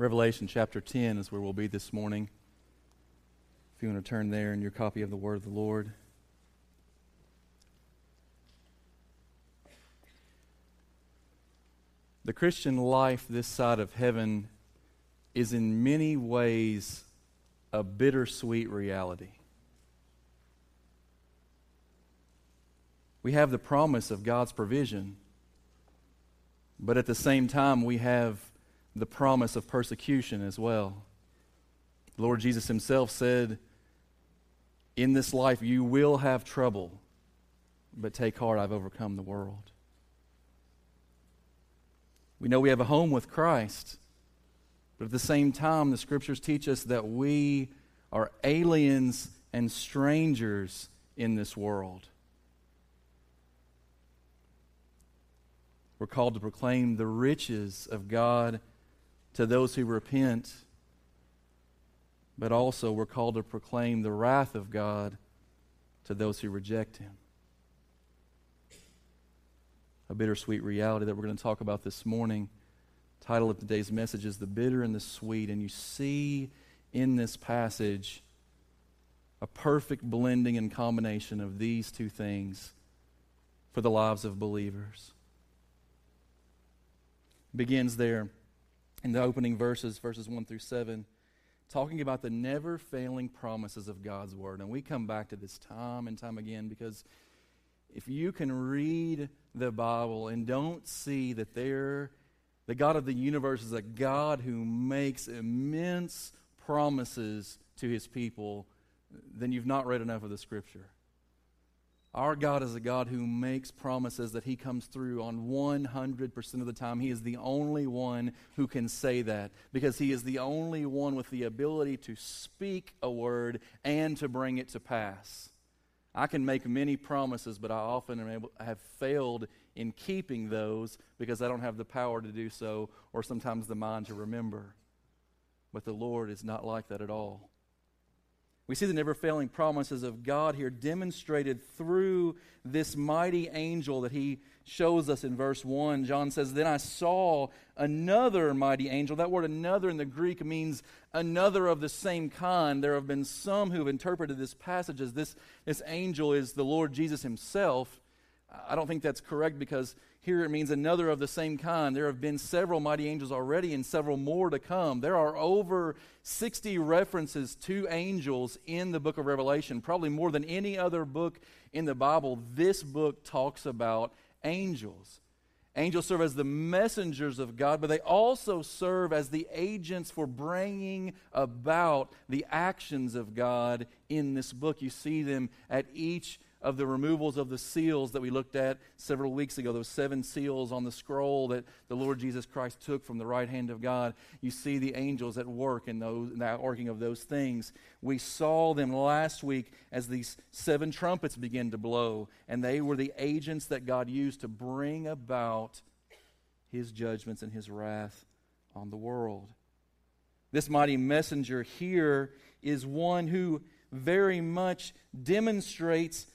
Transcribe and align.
Revelation 0.00 0.46
chapter 0.46 0.80
10 0.80 1.18
is 1.18 1.30
where 1.30 1.42
we'll 1.42 1.52
be 1.52 1.66
this 1.66 1.92
morning. 1.92 2.30
If 3.76 3.82
you 3.82 3.90
want 3.90 4.02
to 4.02 4.08
turn 4.08 4.30
there 4.30 4.54
in 4.54 4.62
your 4.62 4.70
copy 4.70 5.02
of 5.02 5.10
the 5.10 5.16
Word 5.16 5.34
of 5.34 5.42
the 5.42 5.50
Lord. 5.50 5.92
The 12.24 12.32
Christian 12.32 12.78
life 12.78 13.26
this 13.28 13.46
side 13.46 13.78
of 13.78 13.92
heaven 13.92 14.48
is 15.34 15.52
in 15.52 15.82
many 15.82 16.16
ways 16.16 17.04
a 17.70 17.82
bittersweet 17.82 18.70
reality. 18.70 19.32
We 23.22 23.32
have 23.32 23.50
the 23.50 23.58
promise 23.58 24.10
of 24.10 24.24
God's 24.24 24.52
provision, 24.52 25.18
but 26.78 26.96
at 26.96 27.04
the 27.04 27.14
same 27.14 27.48
time, 27.48 27.84
we 27.84 27.98
have 27.98 28.49
the 28.94 29.06
promise 29.06 29.56
of 29.56 29.66
persecution 29.66 30.46
as 30.46 30.58
well. 30.58 31.04
Lord 32.16 32.40
Jesus 32.40 32.68
himself 32.68 33.10
said, 33.10 33.58
In 34.96 35.12
this 35.12 35.32
life 35.32 35.62
you 35.62 35.84
will 35.84 36.18
have 36.18 36.44
trouble, 36.44 37.00
but 37.96 38.12
take 38.12 38.38
heart, 38.38 38.58
I've 38.58 38.72
overcome 38.72 39.16
the 39.16 39.22
world. 39.22 39.70
We 42.38 42.48
know 42.48 42.60
we 42.60 42.70
have 42.70 42.80
a 42.80 42.84
home 42.84 43.10
with 43.10 43.30
Christ, 43.30 43.98
but 44.98 45.06
at 45.06 45.10
the 45.10 45.18
same 45.18 45.52
time, 45.52 45.90
the 45.90 45.96
scriptures 45.96 46.40
teach 46.40 46.68
us 46.68 46.84
that 46.84 47.06
we 47.06 47.68
are 48.12 48.32
aliens 48.44 49.30
and 49.52 49.70
strangers 49.70 50.88
in 51.16 51.34
this 51.36 51.56
world. 51.56 52.08
We're 55.98 56.06
called 56.06 56.34
to 56.34 56.40
proclaim 56.40 56.96
the 56.96 57.06
riches 57.06 57.86
of 57.90 58.08
God 58.08 58.60
to 59.34 59.46
those 59.46 59.74
who 59.74 59.84
repent, 59.84 60.52
but 62.36 62.52
also 62.52 62.90
we're 62.92 63.06
called 63.06 63.36
to 63.36 63.42
proclaim 63.42 64.02
the 64.02 64.10
wrath 64.10 64.54
of 64.54 64.70
God 64.70 65.16
to 66.04 66.14
those 66.14 66.40
who 66.40 66.50
reject 66.50 66.96
Him. 66.96 67.12
A 70.08 70.14
bittersweet 70.14 70.62
reality 70.62 71.06
that 71.06 71.16
we're 71.16 71.24
going 71.24 71.36
to 71.36 71.42
talk 71.42 71.60
about 71.60 71.82
this 71.84 72.04
morning. 72.04 72.48
Title 73.20 73.50
of 73.50 73.58
today's 73.58 73.92
message 73.92 74.24
is 74.24 74.38
The 74.38 74.46
Bitter 74.46 74.82
and 74.82 74.94
the 74.94 75.00
Sweet. 75.00 75.50
And 75.50 75.62
you 75.62 75.68
see 75.68 76.50
in 76.92 77.14
this 77.14 77.36
passage 77.36 78.22
a 79.40 79.46
perfect 79.46 80.02
blending 80.02 80.56
and 80.56 80.72
combination 80.72 81.40
of 81.40 81.58
these 81.58 81.92
two 81.92 82.08
things 82.08 82.72
for 83.72 83.80
the 83.80 83.90
lives 83.90 84.24
of 84.24 84.38
believers. 84.38 85.12
begins 87.54 87.96
there 87.96 88.28
in 89.02 89.12
the 89.12 89.22
opening 89.22 89.56
verses, 89.56 89.98
verses 89.98 90.28
1 90.28 90.44
through 90.44 90.58
7, 90.58 91.06
talking 91.68 92.00
about 92.00 92.22
the 92.22 92.30
never 92.30 92.78
failing 92.78 93.28
promises 93.28 93.88
of 93.88 94.02
God's 94.02 94.34
Word. 94.34 94.60
And 94.60 94.68
we 94.68 94.82
come 94.82 95.06
back 95.06 95.28
to 95.28 95.36
this 95.36 95.58
time 95.58 96.08
and 96.08 96.18
time 96.18 96.38
again 96.38 96.68
because 96.68 97.04
if 97.94 98.08
you 98.08 98.32
can 98.32 98.52
read 98.52 99.28
the 99.54 99.72
Bible 99.72 100.28
and 100.28 100.46
don't 100.46 100.86
see 100.86 101.32
that 101.34 101.54
there, 101.54 102.10
the 102.66 102.74
God 102.74 102.96
of 102.96 103.04
the 103.04 103.14
universe 103.14 103.62
is 103.62 103.72
a 103.72 103.82
God 103.82 104.40
who 104.40 104.64
makes 104.64 105.28
immense 105.28 106.32
promises 106.66 107.58
to 107.78 107.88
his 107.88 108.06
people, 108.06 108.66
then 109.34 109.50
you've 109.52 109.66
not 109.66 109.86
read 109.86 110.00
enough 110.00 110.22
of 110.22 110.30
the 110.30 110.38
Scripture. 110.38 110.86
Our 112.12 112.34
God 112.34 112.64
is 112.64 112.74
a 112.74 112.80
God 112.80 113.06
who 113.06 113.24
makes 113.24 113.70
promises 113.70 114.32
that 114.32 114.42
He 114.42 114.56
comes 114.56 114.86
through 114.86 115.22
on 115.22 115.46
100% 115.46 116.54
of 116.54 116.66
the 116.66 116.72
time. 116.72 116.98
He 116.98 117.10
is 117.10 117.22
the 117.22 117.36
only 117.36 117.86
one 117.86 118.32
who 118.56 118.66
can 118.66 118.88
say 118.88 119.22
that 119.22 119.52
because 119.72 119.98
He 119.98 120.10
is 120.10 120.24
the 120.24 120.40
only 120.40 120.84
one 120.84 121.14
with 121.14 121.30
the 121.30 121.44
ability 121.44 121.96
to 121.98 122.16
speak 122.16 122.94
a 123.00 123.10
word 123.10 123.60
and 123.84 124.16
to 124.16 124.28
bring 124.28 124.58
it 124.58 124.70
to 124.70 124.80
pass. 124.80 125.50
I 126.12 126.26
can 126.26 126.44
make 126.44 126.66
many 126.66 126.96
promises, 126.96 127.60
but 127.60 127.70
I 127.70 127.76
often 127.76 128.28
able, 128.28 128.50
have 128.58 128.80
failed 128.80 129.46
in 129.76 129.92
keeping 129.92 130.48
those 130.48 130.98
because 131.16 131.40
I 131.40 131.46
don't 131.46 131.60
have 131.60 131.76
the 131.76 131.84
power 131.84 132.20
to 132.20 132.32
do 132.32 132.50
so 132.50 132.90
or 133.12 133.22
sometimes 133.22 133.68
the 133.68 133.76
mind 133.76 134.06
to 134.06 134.14
remember. 134.14 134.74
But 135.72 135.84
the 135.84 135.92
Lord 135.92 136.28
is 136.28 136.42
not 136.42 136.66
like 136.66 136.88
that 136.88 137.00
at 137.00 137.10
all. 137.10 137.50
We 138.70 138.76
see 138.76 138.86
the 138.86 138.94
never 138.94 139.14
failing 139.14 139.48
promises 139.48 140.04
of 140.04 140.22
God 140.22 140.54
here 140.54 140.70
demonstrated 140.70 141.60
through 141.76 142.36
this 142.64 142.94
mighty 142.94 143.48
angel 143.48 144.02
that 144.02 144.12
he 144.12 144.38
shows 144.62 145.10
us 145.10 145.24
in 145.24 145.34
verse 145.34 145.64
1. 145.64 146.04
John 146.04 146.30
says, 146.30 146.54
Then 146.54 146.68
I 146.68 146.76
saw 146.76 147.48
another 147.76 148.54
mighty 148.54 148.88
angel. 148.88 149.16
That 149.16 149.32
word 149.32 149.44
another 149.44 149.90
in 149.90 149.96
the 149.96 150.04
Greek 150.04 150.44
means 150.44 150.84
another 151.12 151.66
of 151.66 151.80
the 151.80 151.88
same 151.88 152.30
kind. 152.30 152.80
There 152.80 152.94
have 152.94 153.08
been 153.08 153.24
some 153.24 153.72
who 153.72 153.78
have 153.78 153.88
interpreted 153.88 154.38
this 154.38 154.54
passage 154.54 155.00
as 155.00 155.14
this, 155.14 155.34
this 155.64 155.82
angel 155.86 156.32
is 156.32 156.52
the 156.52 156.64
Lord 156.64 156.92
Jesus 156.92 157.22
himself. 157.24 158.00
I 158.68 158.76
don't 158.76 158.86
think 158.86 159.02
that's 159.02 159.20
correct 159.20 159.58
because 159.58 159.96
here 160.22 160.44
it 160.44 160.50
means 160.50 160.70
another 160.70 161.08
of 161.08 161.18
the 161.18 161.26
same 161.26 161.56
kind. 161.56 161.96
There 161.96 162.06
have 162.06 162.20
been 162.20 162.36
several 162.36 162.78
mighty 162.78 163.08
angels 163.08 163.32
already 163.32 163.72
and 163.72 163.84
several 163.84 164.18
more 164.18 164.50
to 164.50 164.58
come. 164.58 165.00
There 165.00 165.16
are 165.16 165.34
over 165.34 165.96
60 166.22 166.76
references 166.76 167.54
to 167.62 167.86
angels 167.88 168.58
in 168.66 168.92
the 168.92 169.00
book 169.00 169.16
of 169.16 169.24
Revelation, 169.24 169.80
probably 169.80 170.10
more 170.10 170.30
than 170.30 170.44
any 170.44 170.76
other 170.76 171.06
book 171.06 171.40
in 171.72 171.86
the 171.86 171.94
Bible. 171.94 172.42
This 172.54 172.82
book 172.82 173.24
talks 173.24 173.64
about 173.64 174.12
angels. 174.44 175.20
Angels 175.74 176.04
serve 176.04 176.20
as 176.20 176.34
the 176.34 176.44
messengers 176.44 177.38
of 177.38 177.56
God, 177.56 177.80
but 177.80 177.86
they 177.86 178.00
also 178.00 178.60
serve 178.60 179.14
as 179.14 179.30
the 179.30 179.46
agents 179.52 180.10
for 180.10 180.26
bringing 180.26 181.14
about 181.32 182.12
the 182.28 182.44
actions 182.50 183.14
of 183.14 183.34
God 183.34 183.86
in 184.10 184.34
this 184.34 184.52
book. 184.52 184.82
You 184.82 184.90
see 184.90 185.22
them 185.22 185.48
at 185.70 185.86
each 185.94 186.40
of 186.62 186.76
the 186.76 186.86
removals 186.86 187.36
of 187.36 187.48
the 187.48 187.58
seals 187.58 188.12
that 188.12 188.20
we 188.20 188.30
looked 188.30 188.54
at 188.54 188.78
several 188.96 189.32
weeks 189.32 189.56
ago, 189.56 189.72
those 189.72 189.88
seven 189.88 190.22
seals 190.22 190.72
on 190.72 190.84
the 190.84 190.92
scroll 190.92 191.48
that 191.48 191.64
the 191.88 191.96
Lord 191.96 192.18
Jesus 192.18 192.44
Christ 192.44 192.80
took 192.82 193.04
from 193.04 193.18
the 193.18 193.26
right 193.26 193.48
hand 193.48 193.70
of 193.70 193.80
God. 193.80 194.14
You 194.40 194.50
see 194.50 194.78
the 194.78 194.94
angels 194.94 195.38
at 195.38 195.46
work 195.46 195.88
in 195.88 195.98
those, 195.98 196.30
in 196.32 196.38
that 196.40 196.60
working 196.60 196.88
of 196.88 196.98
those 196.98 197.22
things. 197.22 197.72
We 198.02 198.18
saw 198.18 198.74
them 198.74 198.92
last 198.92 199.42
week 199.42 199.72
as 199.90 200.08
these 200.08 200.36
seven 200.52 200.90
trumpets 200.90 201.36
began 201.36 201.70
to 201.70 201.78
blow, 201.78 202.28
and 202.46 202.62
they 202.62 202.80
were 202.80 202.96
the 202.96 203.12
agents 203.16 203.66
that 203.66 203.86
God 203.86 204.10
used 204.10 204.42
to 204.42 204.48
bring 204.48 205.06
about 205.06 205.80
his 206.70 206.92
judgments 206.92 207.42
and 207.42 207.52
his 207.52 207.70
wrath 207.70 208.26
on 208.74 208.90
the 208.90 208.96
world. 208.96 209.48
This 210.52 210.68
mighty 210.68 210.96
messenger 210.96 211.62
here 211.62 212.32
is 212.62 212.84
one 212.84 213.28
who 213.28 213.62
very 213.92 214.40
much 214.40 214.92
demonstrates 215.22 216.26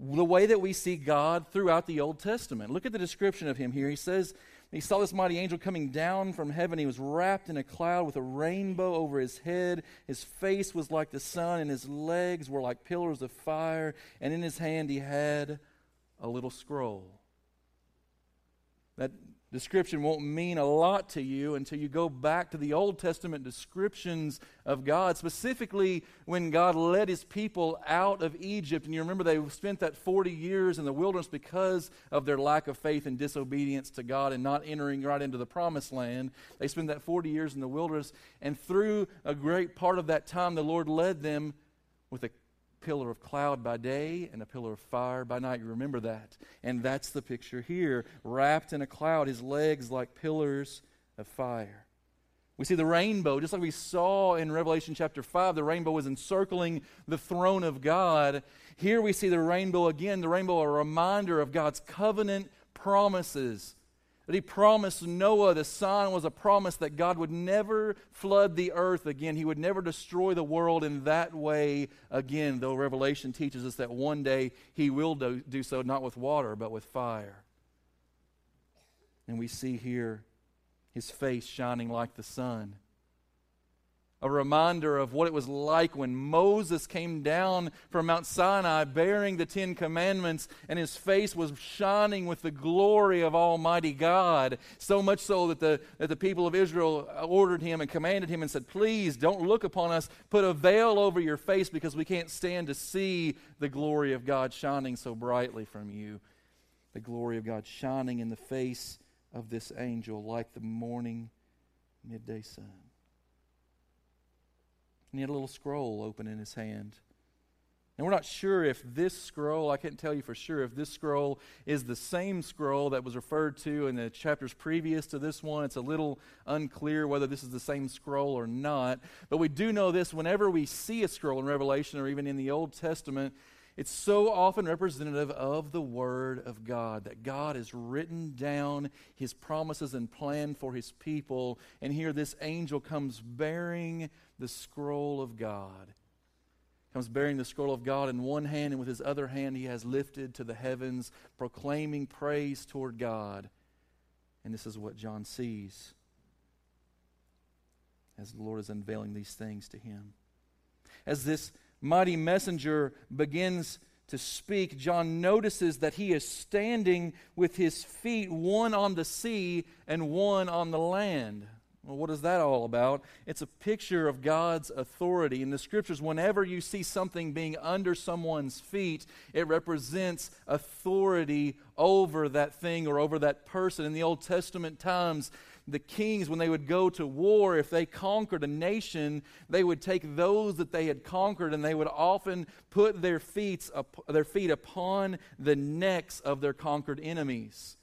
the 0.00 0.24
way 0.24 0.46
that 0.46 0.60
we 0.60 0.72
see 0.72 0.96
God 0.96 1.46
throughout 1.48 1.86
the 1.86 2.00
Old 2.00 2.18
Testament. 2.18 2.70
Look 2.70 2.86
at 2.86 2.92
the 2.92 2.98
description 2.98 3.48
of 3.48 3.56
him 3.56 3.72
here. 3.72 3.88
He 3.88 3.96
says, 3.96 4.32
He 4.70 4.80
saw 4.80 4.98
this 4.98 5.12
mighty 5.12 5.38
angel 5.38 5.58
coming 5.58 5.88
down 5.88 6.32
from 6.32 6.50
heaven. 6.50 6.78
He 6.78 6.86
was 6.86 7.00
wrapped 7.00 7.48
in 7.48 7.56
a 7.56 7.64
cloud 7.64 8.06
with 8.06 8.16
a 8.16 8.22
rainbow 8.22 8.94
over 8.94 9.18
his 9.18 9.38
head. 9.38 9.82
His 10.06 10.22
face 10.22 10.74
was 10.74 10.90
like 10.90 11.10
the 11.10 11.20
sun, 11.20 11.60
and 11.60 11.70
his 11.70 11.88
legs 11.88 12.48
were 12.48 12.60
like 12.60 12.84
pillars 12.84 13.22
of 13.22 13.32
fire. 13.32 13.94
And 14.20 14.32
in 14.32 14.42
his 14.42 14.58
hand 14.58 14.88
he 14.88 15.00
had 15.00 15.58
a 16.20 16.28
little 16.28 16.50
scroll. 16.50 17.04
That 18.96 19.10
description 19.52 20.02
won't 20.02 20.22
mean 20.22 20.58
a 20.58 20.64
lot 20.64 21.08
to 21.10 21.22
you 21.22 21.54
until 21.54 21.78
you 21.78 21.88
go 21.88 22.08
back 22.08 22.50
to 22.50 22.58
the 22.58 22.74
Old 22.74 22.98
Testament 22.98 23.44
descriptions 23.44 24.40
of 24.66 24.84
God, 24.84 25.16
specifically 25.16 26.04
when 26.26 26.50
God 26.50 26.74
led 26.74 27.08
his 27.08 27.24
people 27.24 27.78
out 27.86 28.22
of 28.22 28.36
Egypt. 28.40 28.84
And 28.84 28.94
you 28.94 29.00
remember 29.00 29.24
they 29.24 29.40
spent 29.48 29.80
that 29.80 29.96
40 29.96 30.30
years 30.30 30.78
in 30.78 30.84
the 30.84 30.92
wilderness 30.92 31.28
because 31.28 31.90
of 32.10 32.26
their 32.26 32.38
lack 32.38 32.68
of 32.68 32.76
faith 32.76 33.06
and 33.06 33.18
disobedience 33.18 33.90
to 33.92 34.02
God 34.02 34.32
and 34.32 34.42
not 34.42 34.62
entering 34.66 35.02
right 35.02 35.22
into 35.22 35.38
the 35.38 35.46
promised 35.46 35.92
land. 35.92 36.30
They 36.58 36.68
spent 36.68 36.88
that 36.88 37.02
40 37.02 37.30
years 37.30 37.54
in 37.54 37.60
the 37.60 37.68
wilderness, 37.68 38.12
and 38.42 38.58
through 38.58 39.08
a 39.24 39.34
great 39.34 39.76
part 39.76 39.98
of 39.98 40.08
that 40.08 40.26
time, 40.26 40.54
the 40.54 40.64
Lord 40.64 40.88
led 40.88 41.22
them 41.22 41.54
with 42.10 42.24
a 42.24 42.30
pillar 42.80 43.10
of 43.10 43.20
cloud 43.20 43.62
by 43.62 43.76
day 43.76 44.28
and 44.32 44.42
a 44.42 44.46
pillar 44.46 44.72
of 44.72 44.80
fire 44.80 45.24
by 45.24 45.38
night. 45.38 45.60
You 45.60 45.66
remember 45.66 46.00
that. 46.00 46.36
And 46.62 46.82
that's 46.82 47.10
the 47.10 47.22
picture 47.22 47.60
here. 47.60 48.04
Wrapped 48.24 48.72
in 48.72 48.82
a 48.82 48.86
cloud, 48.86 49.28
his 49.28 49.42
legs 49.42 49.90
like 49.90 50.14
pillars 50.14 50.82
of 51.16 51.26
fire. 51.26 51.86
We 52.56 52.64
see 52.64 52.74
the 52.74 52.84
rainbow, 52.84 53.38
just 53.38 53.52
like 53.52 53.62
we 53.62 53.70
saw 53.70 54.34
in 54.34 54.50
Revelation 54.50 54.92
chapter 54.92 55.22
5, 55.22 55.54
the 55.54 55.62
rainbow 55.62 55.92
was 55.92 56.08
encircling 56.08 56.82
the 57.06 57.16
throne 57.16 57.62
of 57.62 57.80
God. 57.80 58.42
Here 58.76 59.00
we 59.00 59.12
see 59.12 59.28
the 59.28 59.38
rainbow 59.38 59.86
again, 59.86 60.20
the 60.20 60.28
rainbow, 60.28 60.58
a 60.58 60.68
reminder 60.68 61.40
of 61.40 61.52
God's 61.52 61.78
covenant 61.78 62.50
promises 62.74 63.76
that 64.28 64.34
he 64.34 64.42
promised 64.42 65.06
Noah, 65.06 65.54
the 65.54 65.64
sign 65.64 66.12
was 66.12 66.26
a 66.26 66.30
promise 66.30 66.76
that 66.76 66.96
God 66.96 67.16
would 67.16 67.30
never 67.30 67.96
flood 68.12 68.56
the 68.56 68.72
earth 68.72 69.06
again. 69.06 69.36
He 69.36 69.44
would 69.46 69.58
never 69.58 69.80
destroy 69.80 70.34
the 70.34 70.44
world 70.44 70.84
in 70.84 71.04
that 71.04 71.34
way 71.34 71.88
again, 72.10 72.60
though 72.60 72.74
Revelation 72.74 73.32
teaches 73.32 73.64
us 73.64 73.76
that 73.76 73.88
one 73.90 74.22
day 74.22 74.52
he 74.74 74.90
will 74.90 75.14
do, 75.14 75.42
do 75.48 75.62
so 75.62 75.80
not 75.80 76.02
with 76.02 76.18
water, 76.18 76.54
but 76.56 76.70
with 76.70 76.84
fire. 76.84 77.42
And 79.26 79.38
we 79.38 79.48
see 79.48 79.78
here 79.78 80.24
his 80.92 81.10
face 81.10 81.46
shining 81.46 81.88
like 81.88 82.12
the 82.12 82.22
sun 82.22 82.74
a 84.20 84.28
reminder 84.28 84.98
of 84.98 85.12
what 85.12 85.28
it 85.28 85.32
was 85.32 85.46
like 85.46 85.94
when 85.94 86.14
Moses 86.14 86.88
came 86.88 87.22
down 87.22 87.70
from 87.90 88.06
Mount 88.06 88.26
Sinai 88.26 88.82
bearing 88.84 89.36
the 89.36 89.46
Ten 89.46 89.76
Commandments, 89.76 90.48
and 90.68 90.78
his 90.78 90.96
face 90.96 91.36
was 91.36 91.52
shining 91.56 92.26
with 92.26 92.42
the 92.42 92.50
glory 92.50 93.20
of 93.20 93.36
Almighty 93.36 93.92
God. 93.92 94.58
So 94.78 95.02
much 95.02 95.20
so 95.20 95.46
that 95.48 95.60
the, 95.60 95.80
that 95.98 96.08
the 96.08 96.16
people 96.16 96.48
of 96.48 96.56
Israel 96.56 97.08
ordered 97.22 97.62
him 97.62 97.80
and 97.80 97.88
commanded 97.88 98.28
him 98.28 98.42
and 98.42 98.50
said, 98.50 98.66
Please 98.66 99.16
don't 99.16 99.42
look 99.42 99.62
upon 99.62 99.92
us. 99.92 100.08
Put 100.30 100.44
a 100.44 100.52
veil 100.52 100.98
over 100.98 101.20
your 101.20 101.36
face 101.36 101.68
because 101.68 101.94
we 101.94 102.04
can't 102.04 102.30
stand 102.30 102.66
to 102.66 102.74
see 102.74 103.36
the 103.60 103.68
glory 103.68 104.14
of 104.14 104.24
God 104.24 104.52
shining 104.52 104.96
so 104.96 105.14
brightly 105.14 105.64
from 105.64 105.90
you. 105.90 106.20
The 106.92 107.00
glory 107.00 107.38
of 107.38 107.44
God 107.44 107.66
shining 107.66 108.18
in 108.18 108.30
the 108.30 108.36
face 108.36 108.98
of 109.32 109.48
this 109.48 109.70
angel 109.78 110.24
like 110.24 110.54
the 110.54 110.60
morning 110.60 111.30
midday 112.04 112.42
sun. 112.42 112.87
And 115.18 115.20
he 115.20 115.22
had 115.24 115.30
a 115.30 115.32
little 115.32 115.48
scroll 115.48 116.04
open 116.04 116.28
in 116.28 116.38
his 116.38 116.54
hand. 116.54 116.94
And 117.96 118.04
we're 118.04 118.12
not 118.12 118.24
sure 118.24 118.62
if 118.62 118.80
this 118.84 119.20
scroll, 119.20 119.68
I 119.68 119.76
can't 119.76 119.98
tell 119.98 120.14
you 120.14 120.22
for 120.22 120.32
sure 120.32 120.62
if 120.62 120.76
this 120.76 120.90
scroll 120.90 121.40
is 121.66 121.82
the 121.82 121.96
same 121.96 122.40
scroll 122.40 122.90
that 122.90 123.02
was 123.02 123.16
referred 123.16 123.56
to 123.64 123.88
in 123.88 123.96
the 123.96 124.10
chapters 124.10 124.54
previous 124.54 125.08
to 125.08 125.18
this 125.18 125.42
one. 125.42 125.64
It's 125.64 125.74
a 125.74 125.80
little 125.80 126.20
unclear 126.46 127.08
whether 127.08 127.26
this 127.26 127.42
is 127.42 127.50
the 127.50 127.58
same 127.58 127.88
scroll 127.88 128.34
or 128.34 128.46
not. 128.46 129.00
But 129.28 129.38
we 129.38 129.48
do 129.48 129.72
know 129.72 129.90
this 129.90 130.14
whenever 130.14 130.48
we 130.48 130.66
see 130.66 131.02
a 131.02 131.08
scroll 131.08 131.40
in 131.40 131.46
Revelation 131.46 131.98
or 131.98 132.06
even 132.06 132.28
in 132.28 132.36
the 132.36 132.52
Old 132.52 132.72
Testament, 132.72 133.34
it's 133.78 133.92
so 133.92 134.32
often 134.32 134.66
representative 134.66 135.30
of 135.30 135.70
the 135.70 135.80
Word 135.80 136.42
of 136.44 136.64
God, 136.64 137.04
that 137.04 137.22
God 137.22 137.54
has 137.54 137.72
written 137.72 138.34
down 138.34 138.90
His 139.14 139.32
promises 139.32 139.94
and 139.94 140.10
plan 140.10 140.56
for 140.56 140.74
His 140.74 140.90
people. 140.90 141.60
And 141.80 141.92
here 141.92 142.12
this 142.12 142.34
angel 142.40 142.80
comes 142.80 143.20
bearing 143.20 144.10
the 144.36 144.48
scroll 144.48 145.22
of 145.22 145.36
God. 145.36 145.94
Comes 146.92 147.08
bearing 147.08 147.36
the 147.36 147.44
scroll 147.44 147.72
of 147.72 147.84
God 147.84 148.08
in 148.08 148.24
one 148.24 148.46
hand, 148.46 148.72
and 148.72 148.80
with 148.80 148.88
his 148.88 149.00
other 149.00 149.28
hand 149.28 149.56
he 149.56 149.66
has 149.66 149.84
lifted 149.84 150.34
to 150.34 150.42
the 150.42 150.54
heavens, 150.54 151.12
proclaiming 151.36 152.08
praise 152.08 152.66
toward 152.66 152.98
God. 152.98 153.48
And 154.44 154.52
this 154.52 154.66
is 154.66 154.76
what 154.76 154.96
John 154.96 155.24
sees 155.24 155.94
as 158.20 158.32
the 158.32 158.42
Lord 158.42 158.58
is 158.58 158.70
unveiling 158.70 159.14
these 159.14 159.34
things 159.34 159.68
to 159.68 159.78
him. 159.78 160.14
As 161.06 161.24
this 161.24 161.52
mighty 161.80 162.16
messenger 162.16 162.92
begins 163.14 163.78
to 164.08 164.18
speak, 164.18 164.78
John 164.78 165.20
notices 165.20 165.78
that 165.78 165.94
he 165.94 166.12
is 166.12 166.26
standing 166.26 167.12
with 167.36 167.56
his 167.56 167.84
feet 167.84 168.30
one 168.30 168.74
on 168.74 168.94
the 168.94 169.04
sea 169.04 169.64
and 169.86 170.08
one 170.08 170.48
on 170.48 170.70
the 170.70 170.78
land. 170.78 171.46
Well, 171.84 171.96
what 171.96 172.10
is 172.10 172.20
that 172.22 172.40
all 172.40 172.64
about? 172.64 173.02
It's 173.26 173.40
a 173.40 173.46
picture 173.46 174.08
of 174.08 174.20
God's 174.20 174.70
authority. 174.70 175.40
In 175.40 175.48
the 175.48 175.58
scriptures, 175.58 176.02
whenever 176.02 176.44
you 176.44 176.60
see 176.60 176.82
something 176.82 177.32
being 177.32 177.56
under 177.62 177.94
someone's 177.94 178.60
feet, 178.60 179.06
it 179.32 179.46
represents 179.46 180.30
authority 180.46 181.56
over 181.78 182.28
that 182.28 182.54
thing 182.54 182.86
or 182.86 182.98
over 182.98 183.18
that 183.20 183.46
person. 183.46 183.86
In 183.86 183.94
the 183.94 184.02
Old 184.02 184.20
Testament 184.20 184.78
times, 184.78 185.30
the 185.70 185.78
kings, 185.78 186.28
when 186.28 186.38
they 186.38 186.48
would 186.48 186.66
go 186.66 186.90
to 186.90 187.06
war, 187.06 187.56
if 187.56 187.70
they 187.70 187.86
conquered 187.86 188.42
a 188.42 188.48
nation, 188.48 189.22
they 189.48 189.62
would 189.62 189.82
take 189.82 190.16
those 190.16 190.56
that 190.56 190.72
they 190.72 190.86
had 190.86 191.04
conquered 191.04 191.52
and 191.52 191.64
they 191.64 191.74
would 191.74 191.88
often 191.88 192.46
put 192.70 193.02
their 193.02 193.20
feet, 193.20 193.70
their 194.08 194.24
feet 194.24 194.50
upon 194.50 195.18
the 195.38 195.56
necks 195.56 196.20
of 196.20 196.40
their 196.40 196.52
conquered 196.52 197.00
enemies. 197.00 197.76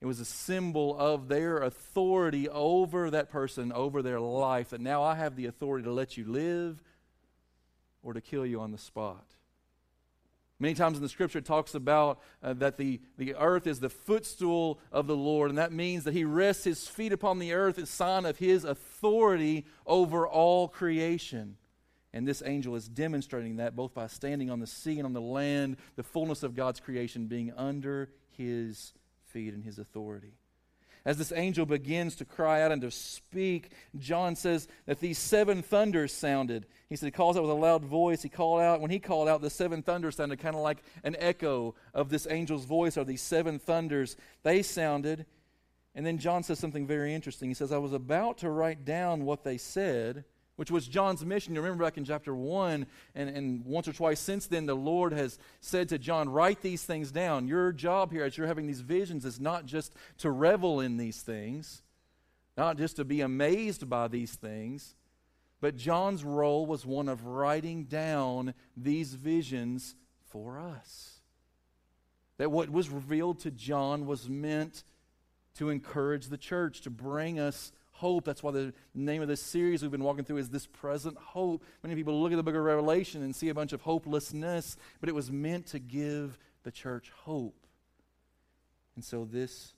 It 0.00 0.06
was 0.06 0.20
a 0.20 0.24
symbol 0.24 0.96
of 0.98 1.28
their 1.28 1.58
authority 1.58 2.48
over 2.48 3.10
that 3.10 3.30
person, 3.30 3.72
over 3.72 4.02
their 4.02 4.20
life, 4.20 4.70
that 4.70 4.80
now 4.80 5.02
I 5.02 5.14
have 5.14 5.34
the 5.34 5.46
authority 5.46 5.84
to 5.84 5.92
let 5.92 6.16
you 6.16 6.24
live 6.24 6.82
or 8.02 8.12
to 8.12 8.20
kill 8.20 8.46
you 8.46 8.60
on 8.60 8.70
the 8.70 8.78
spot. 8.78 9.24
Many 10.60 10.74
times 10.74 10.96
in 10.96 11.02
the 11.02 11.08
scripture, 11.08 11.38
it 11.38 11.44
talks 11.44 11.74
about 11.74 12.20
uh, 12.42 12.52
that 12.54 12.76
the, 12.76 13.00
the 13.16 13.36
earth 13.36 13.66
is 13.68 13.78
the 13.78 13.88
footstool 13.88 14.80
of 14.90 15.06
the 15.06 15.16
Lord, 15.16 15.50
and 15.50 15.58
that 15.58 15.72
means 15.72 16.02
that 16.04 16.14
he 16.14 16.24
rests 16.24 16.64
his 16.64 16.88
feet 16.88 17.12
upon 17.12 17.38
the 17.38 17.52
earth, 17.52 17.78
a 17.78 17.86
sign 17.86 18.26
of 18.26 18.38
his 18.38 18.64
authority 18.64 19.66
over 19.86 20.26
all 20.26 20.66
creation. 20.66 21.56
And 22.12 22.26
this 22.26 22.42
angel 22.44 22.74
is 22.74 22.88
demonstrating 22.88 23.56
that 23.56 23.76
both 23.76 23.94
by 23.94 24.08
standing 24.08 24.50
on 24.50 24.58
the 24.58 24.66
sea 24.66 24.98
and 24.98 25.06
on 25.06 25.12
the 25.12 25.20
land, 25.20 25.76
the 25.94 26.02
fullness 26.02 26.42
of 26.42 26.56
God's 26.56 26.80
creation 26.80 27.26
being 27.26 27.52
under 27.52 28.10
his 28.36 28.94
feet 29.26 29.54
and 29.54 29.62
his 29.62 29.78
authority. 29.78 30.34
As 31.04 31.16
this 31.16 31.32
angel 31.32 31.66
begins 31.66 32.16
to 32.16 32.24
cry 32.24 32.62
out 32.62 32.72
and 32.72 32.82
to 32.82 32.90
speak, 32.90 33.72
John 33.96 34.36
says 34.36 34.68
that 34.86 35.00
these 35.00 35.18
seven 35.18 35.62
thunders 35.62 36.12
sounded. 36.12 36.66
He 36.88 36.96
said 36.96 37.06
he 37.06 37.12
calls 37.12 37.36
out 37.36 37.42
with 37.42 37.50
a 37.50 37.54
loud 37.54 37.84
voice. 37.84 38.22
He 38.22 38.28
called 38.28 38.60
out. 38.60 38.80
When 38.80 38.90
he 38.90 38.98
called 38.98 39.28
out, 39.28 39.40
the 39.40 39.50
seven 39.50 39.82
thunders 39.82 40.16
sounded 40.16 40.38
kind 40.38 40.56
of 40.56 40.62
like 40.62 40.82
an 41.04 41.16
echo 41.18 41.74
of 41.94 42.08
this 42.08 42.26
angel's 42.26 42.64
voice, 42.64 42.96
or 42.96 43.04
these 43.04 43.22
seven 43.22 43.58
thunders. 43.58 44.16
They 44.42 44.62
sounded. 44.62 45.26
And 45.94 46.04
then 46.06 46.18
John 46.18 46.42
says 46.42 46.58
something 46.58 46.86
very 46.86 47.14
interesting. 47.14 47.48
He 47.48 47.54
says, 47.54 47.72
I 47.72 47.78
was 47.78 47.92
about 47.92 48.38
to 48.38 48.50
write 48.50 48.84
down 48.84 49.24
what 49.24 49.44
they 49.44 49.58
said 49.58 50.24
which 50.58 50.72
was 50.72 50.88
John's 50.88 51.24
mission. 51.24 51.54
You 51.54 51.60
remember 51.60 51.84
back 51.84 51.98
in 51.98 52.04
chapter 52.04 52.34
1, 52.34 52.84
and, 53.14 53.30
and 53.30 53.64
once 53.64 53.86
or 53.86 53.92
twice 53.92 54.18
since 54.18 54.48
then, 54.48 54.66
the 54.66 54.74
Lord 54.74 55.12
has 55.12 55.38
said 55.60 55.88
to 55.90 56.00
John, 56.00 56.28
Write 56.28 56.62
these 56.62 56.82
things 56.82 57.12
down. 57.12 57.46
Your 57.46 57.70
job 57.70 58.10
here, 58.10 58.24
as 58.24 58.36
you're 58.36 58.48
having 58.48 58.66
these 58.66 58.80
visions, 58.80 59.24
is 59.24 59.38
not 59.38 59.66
just 59.66 59.94
to 60.18 60.32
revel 60.32 60.80
in 60.80 60.96
these 60.96 61.22
things, 61.22 61.82
not 62.56 62.76
just 62.76 62.96
to 62.96 63.04
be 63.04 63.20
amazed 63.20 63.88
by 63.88 64.08
these 64.08 64.34
things, 64.34 64.96
but 65.60 65.76
John's 65.76 66.24
role 66.24 66.66
was 66.66 66.84
one 66.84 67.08
of 67.08 67.24
writing 67.24 67.84
down 67.84 68.52
these 68.76 69.14
visions 69.14 69.94
for 70.28 70.58
us. 70.58 71.20
That 72.38 72.50
what 72.50 72.68
was 72.68 72.90
revealed 72.90 73.38
to 73.40 73.52
John 73.52 74.06
was 74.06 74.28
meant 74.28 74.82
to 75.58 75.70
encourage 75.70 76.26
the 76.26 76.36
church, 76.36 76.80
to 76.80 76.90
bring 76.90 77.38
us 77.38 77.70
hope. 77.98 78.24
That's 78.24 78.42
why 78.42 78.52
the 78.52 78.72
name 78.94 79.22
of 79.22 79.28
this 79.28 79.42
series 79.42 79.82
we've 79.82 79.90
been 79.90 80.04
walking 80.04 80.24
through 80.24 80.38
is 80.38 80.50
This 80.50 80.66
Present 80.66 81.16
Hope. 81.18 81.64
Many 81.82 81.96
people 81.96 82.22
look 82.22 82.32
at 82.32 82.36
the 82.36 82.42
book 82.42 82.54
of 82.54 82.62
Revelation 82.62 83.22
and 83.22 83.34
see 83.34 83.48
a 83.48 83.54
bunch 83.54 83.72
of 83.72 83.82
hopelessness, 83.82 84.76
but 85.00 85.08
it 85.08 85.14
was 85.14 85.32
meant 85.32 85.66
to 85.66 85.78
give 85.78 86.38
the 86.62 86.70
church 86.70 87.10
hope. 87.24 87.66
And 88.94 89.04
so 89.04 89.24
this 89.24 89.74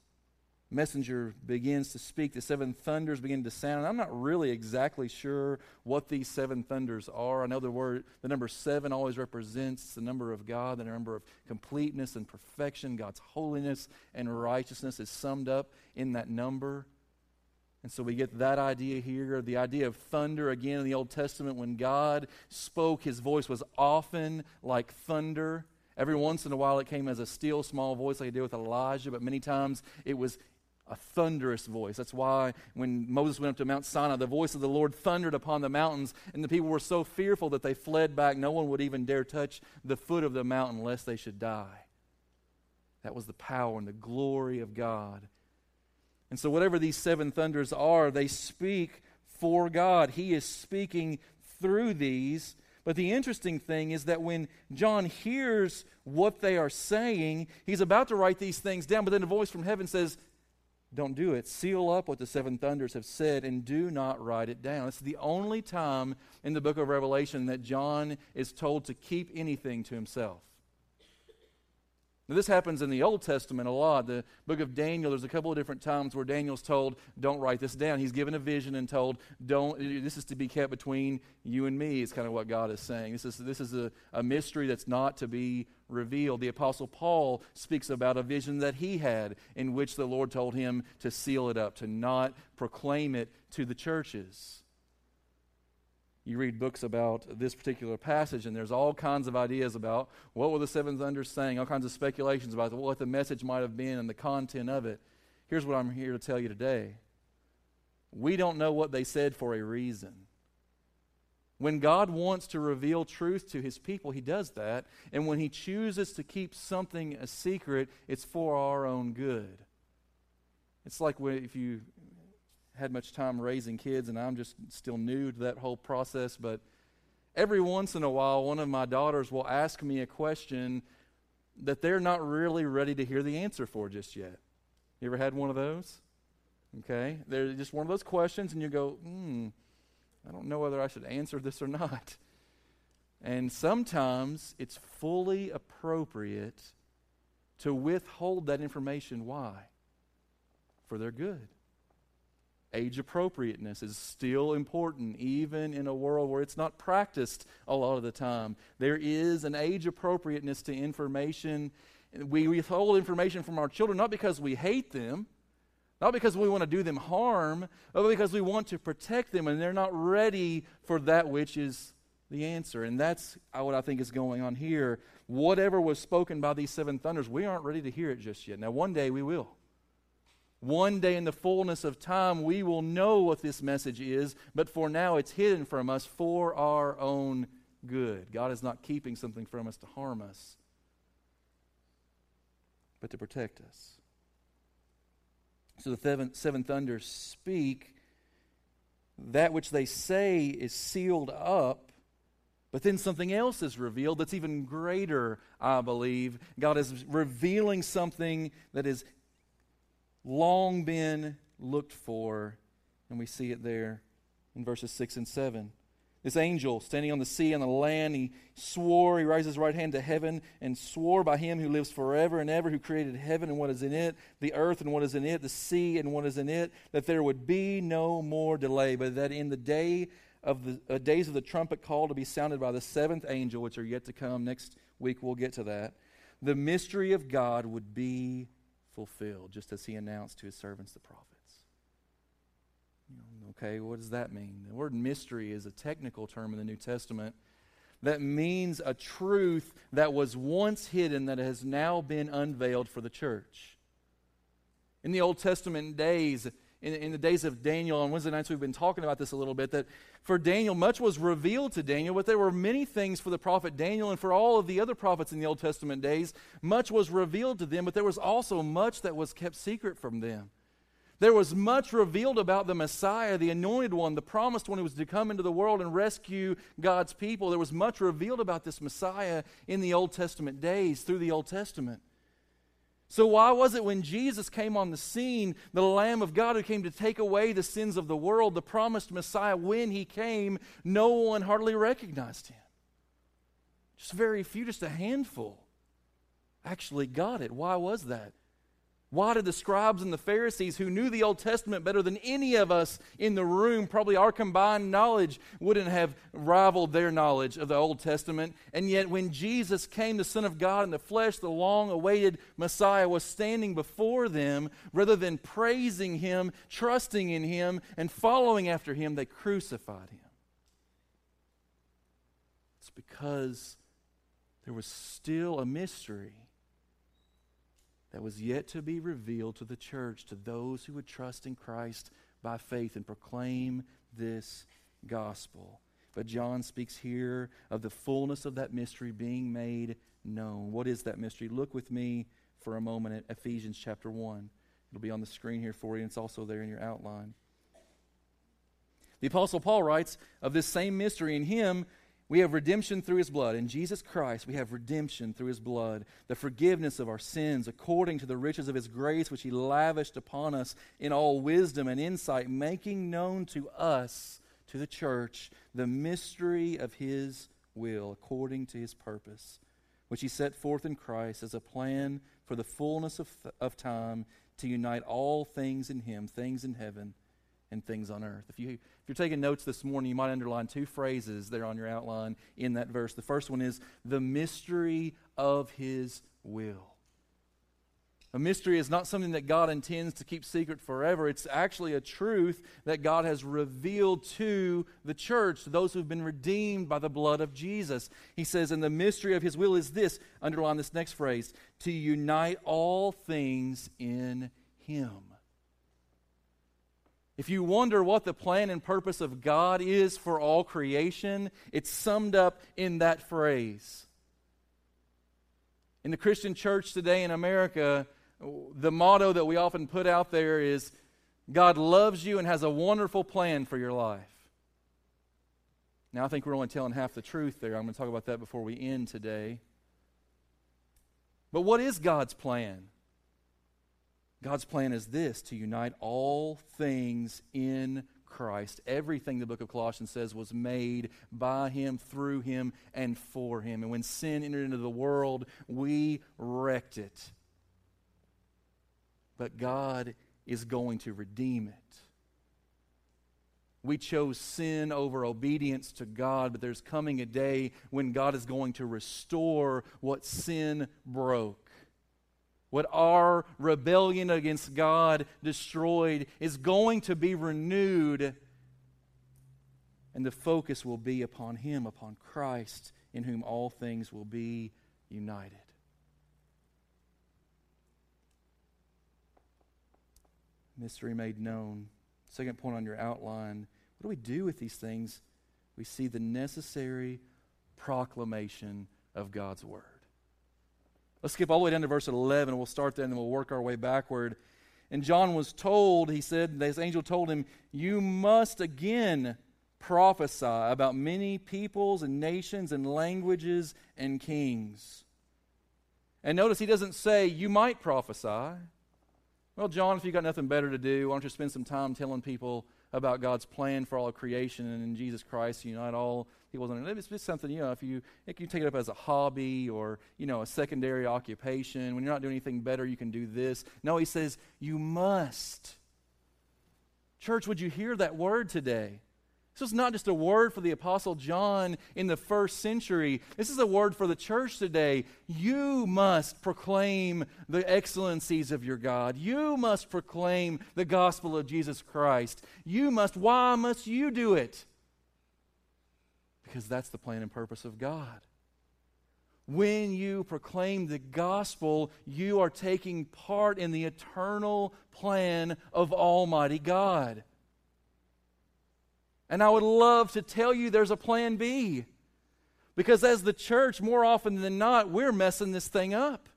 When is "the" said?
2.33-2.41, 7.59-7.71, 8.23-8.29, 9.95-10.01, 10.79-10.85, 19.41-19.57, 20.85-20.95, 34.17-34.27, 34.61-34.69, 35.63-35.69, 36.45-36.49, 39.85-39.97, 40.33-40.45, 43.25-43.33, 43.89-43.93, 52.97-53.13, 62.19-62.27, 65.01-65.17, 66.55-66.61, 72.91-73.03, 74.07-74.23, 86.41-86.47, 89.97-90.07, 93.65-93.75, 100.59-100.67, 102.99-103.07, 104.09-104.15, 133.23-133.37, 158.03-158.13, 172.31-172.45, 181.25-181.33, 195.91-195.97, 217.19-217.25, 217.63-217.67, 224.41-224.53, 225.41-225.49, 229.49-229.57, 230.65-230.95, 231.35-231.41, 232.71-232.81, 236.43-236.55, 240.93-241.01, 244.69-244.75, 246.59-246.65, 253.01-253.11, 255.13-255.21, 257.13-257.19, 263.31-263.39, 264.67-264.81, 265.41-265.47, 272.67-272.75, 273.37-273.51, 274.15-274.23, 275.43-275.53, 279.83-279.93, 281.19-281.31, 284.93-284.97, 285.73-285.83, 287.53-287.65, 288.07-288.17, 288.55-288.63, 299.45-299.53, 300.13-300.19, 301.11-301.25, 303.35-303.45, 307.67-307.75, 310.17-310.23, 310.91-310.99, 311.39-311.51, 329.65-329.77, 337.83-337.91, 345.21-345.27, 349.21-349.29, 356.29-356.37, 358.27-358.37, 364.79-364.87, 365.75-365.89, 372.55-372.63, 383.15-383.23, 384.05-384.21, 395.05-395.15, 397.01-397.11, 398.85-398.91, 408.27-408.35, 416.11-416.19, 418.75-418.93, 427.15-427.23, 439.39-439.47, 444.79-444.89, 470.25-470.31, 486.07-486.19, 491.59-491.65, 530.63-530.71, 532.07-532.17, 534.07-534.17, 537.47-537.71, 540.77-540.87, 546.89-546.97, 550.87-550.99, 553.73-553.85, 563.23-563.33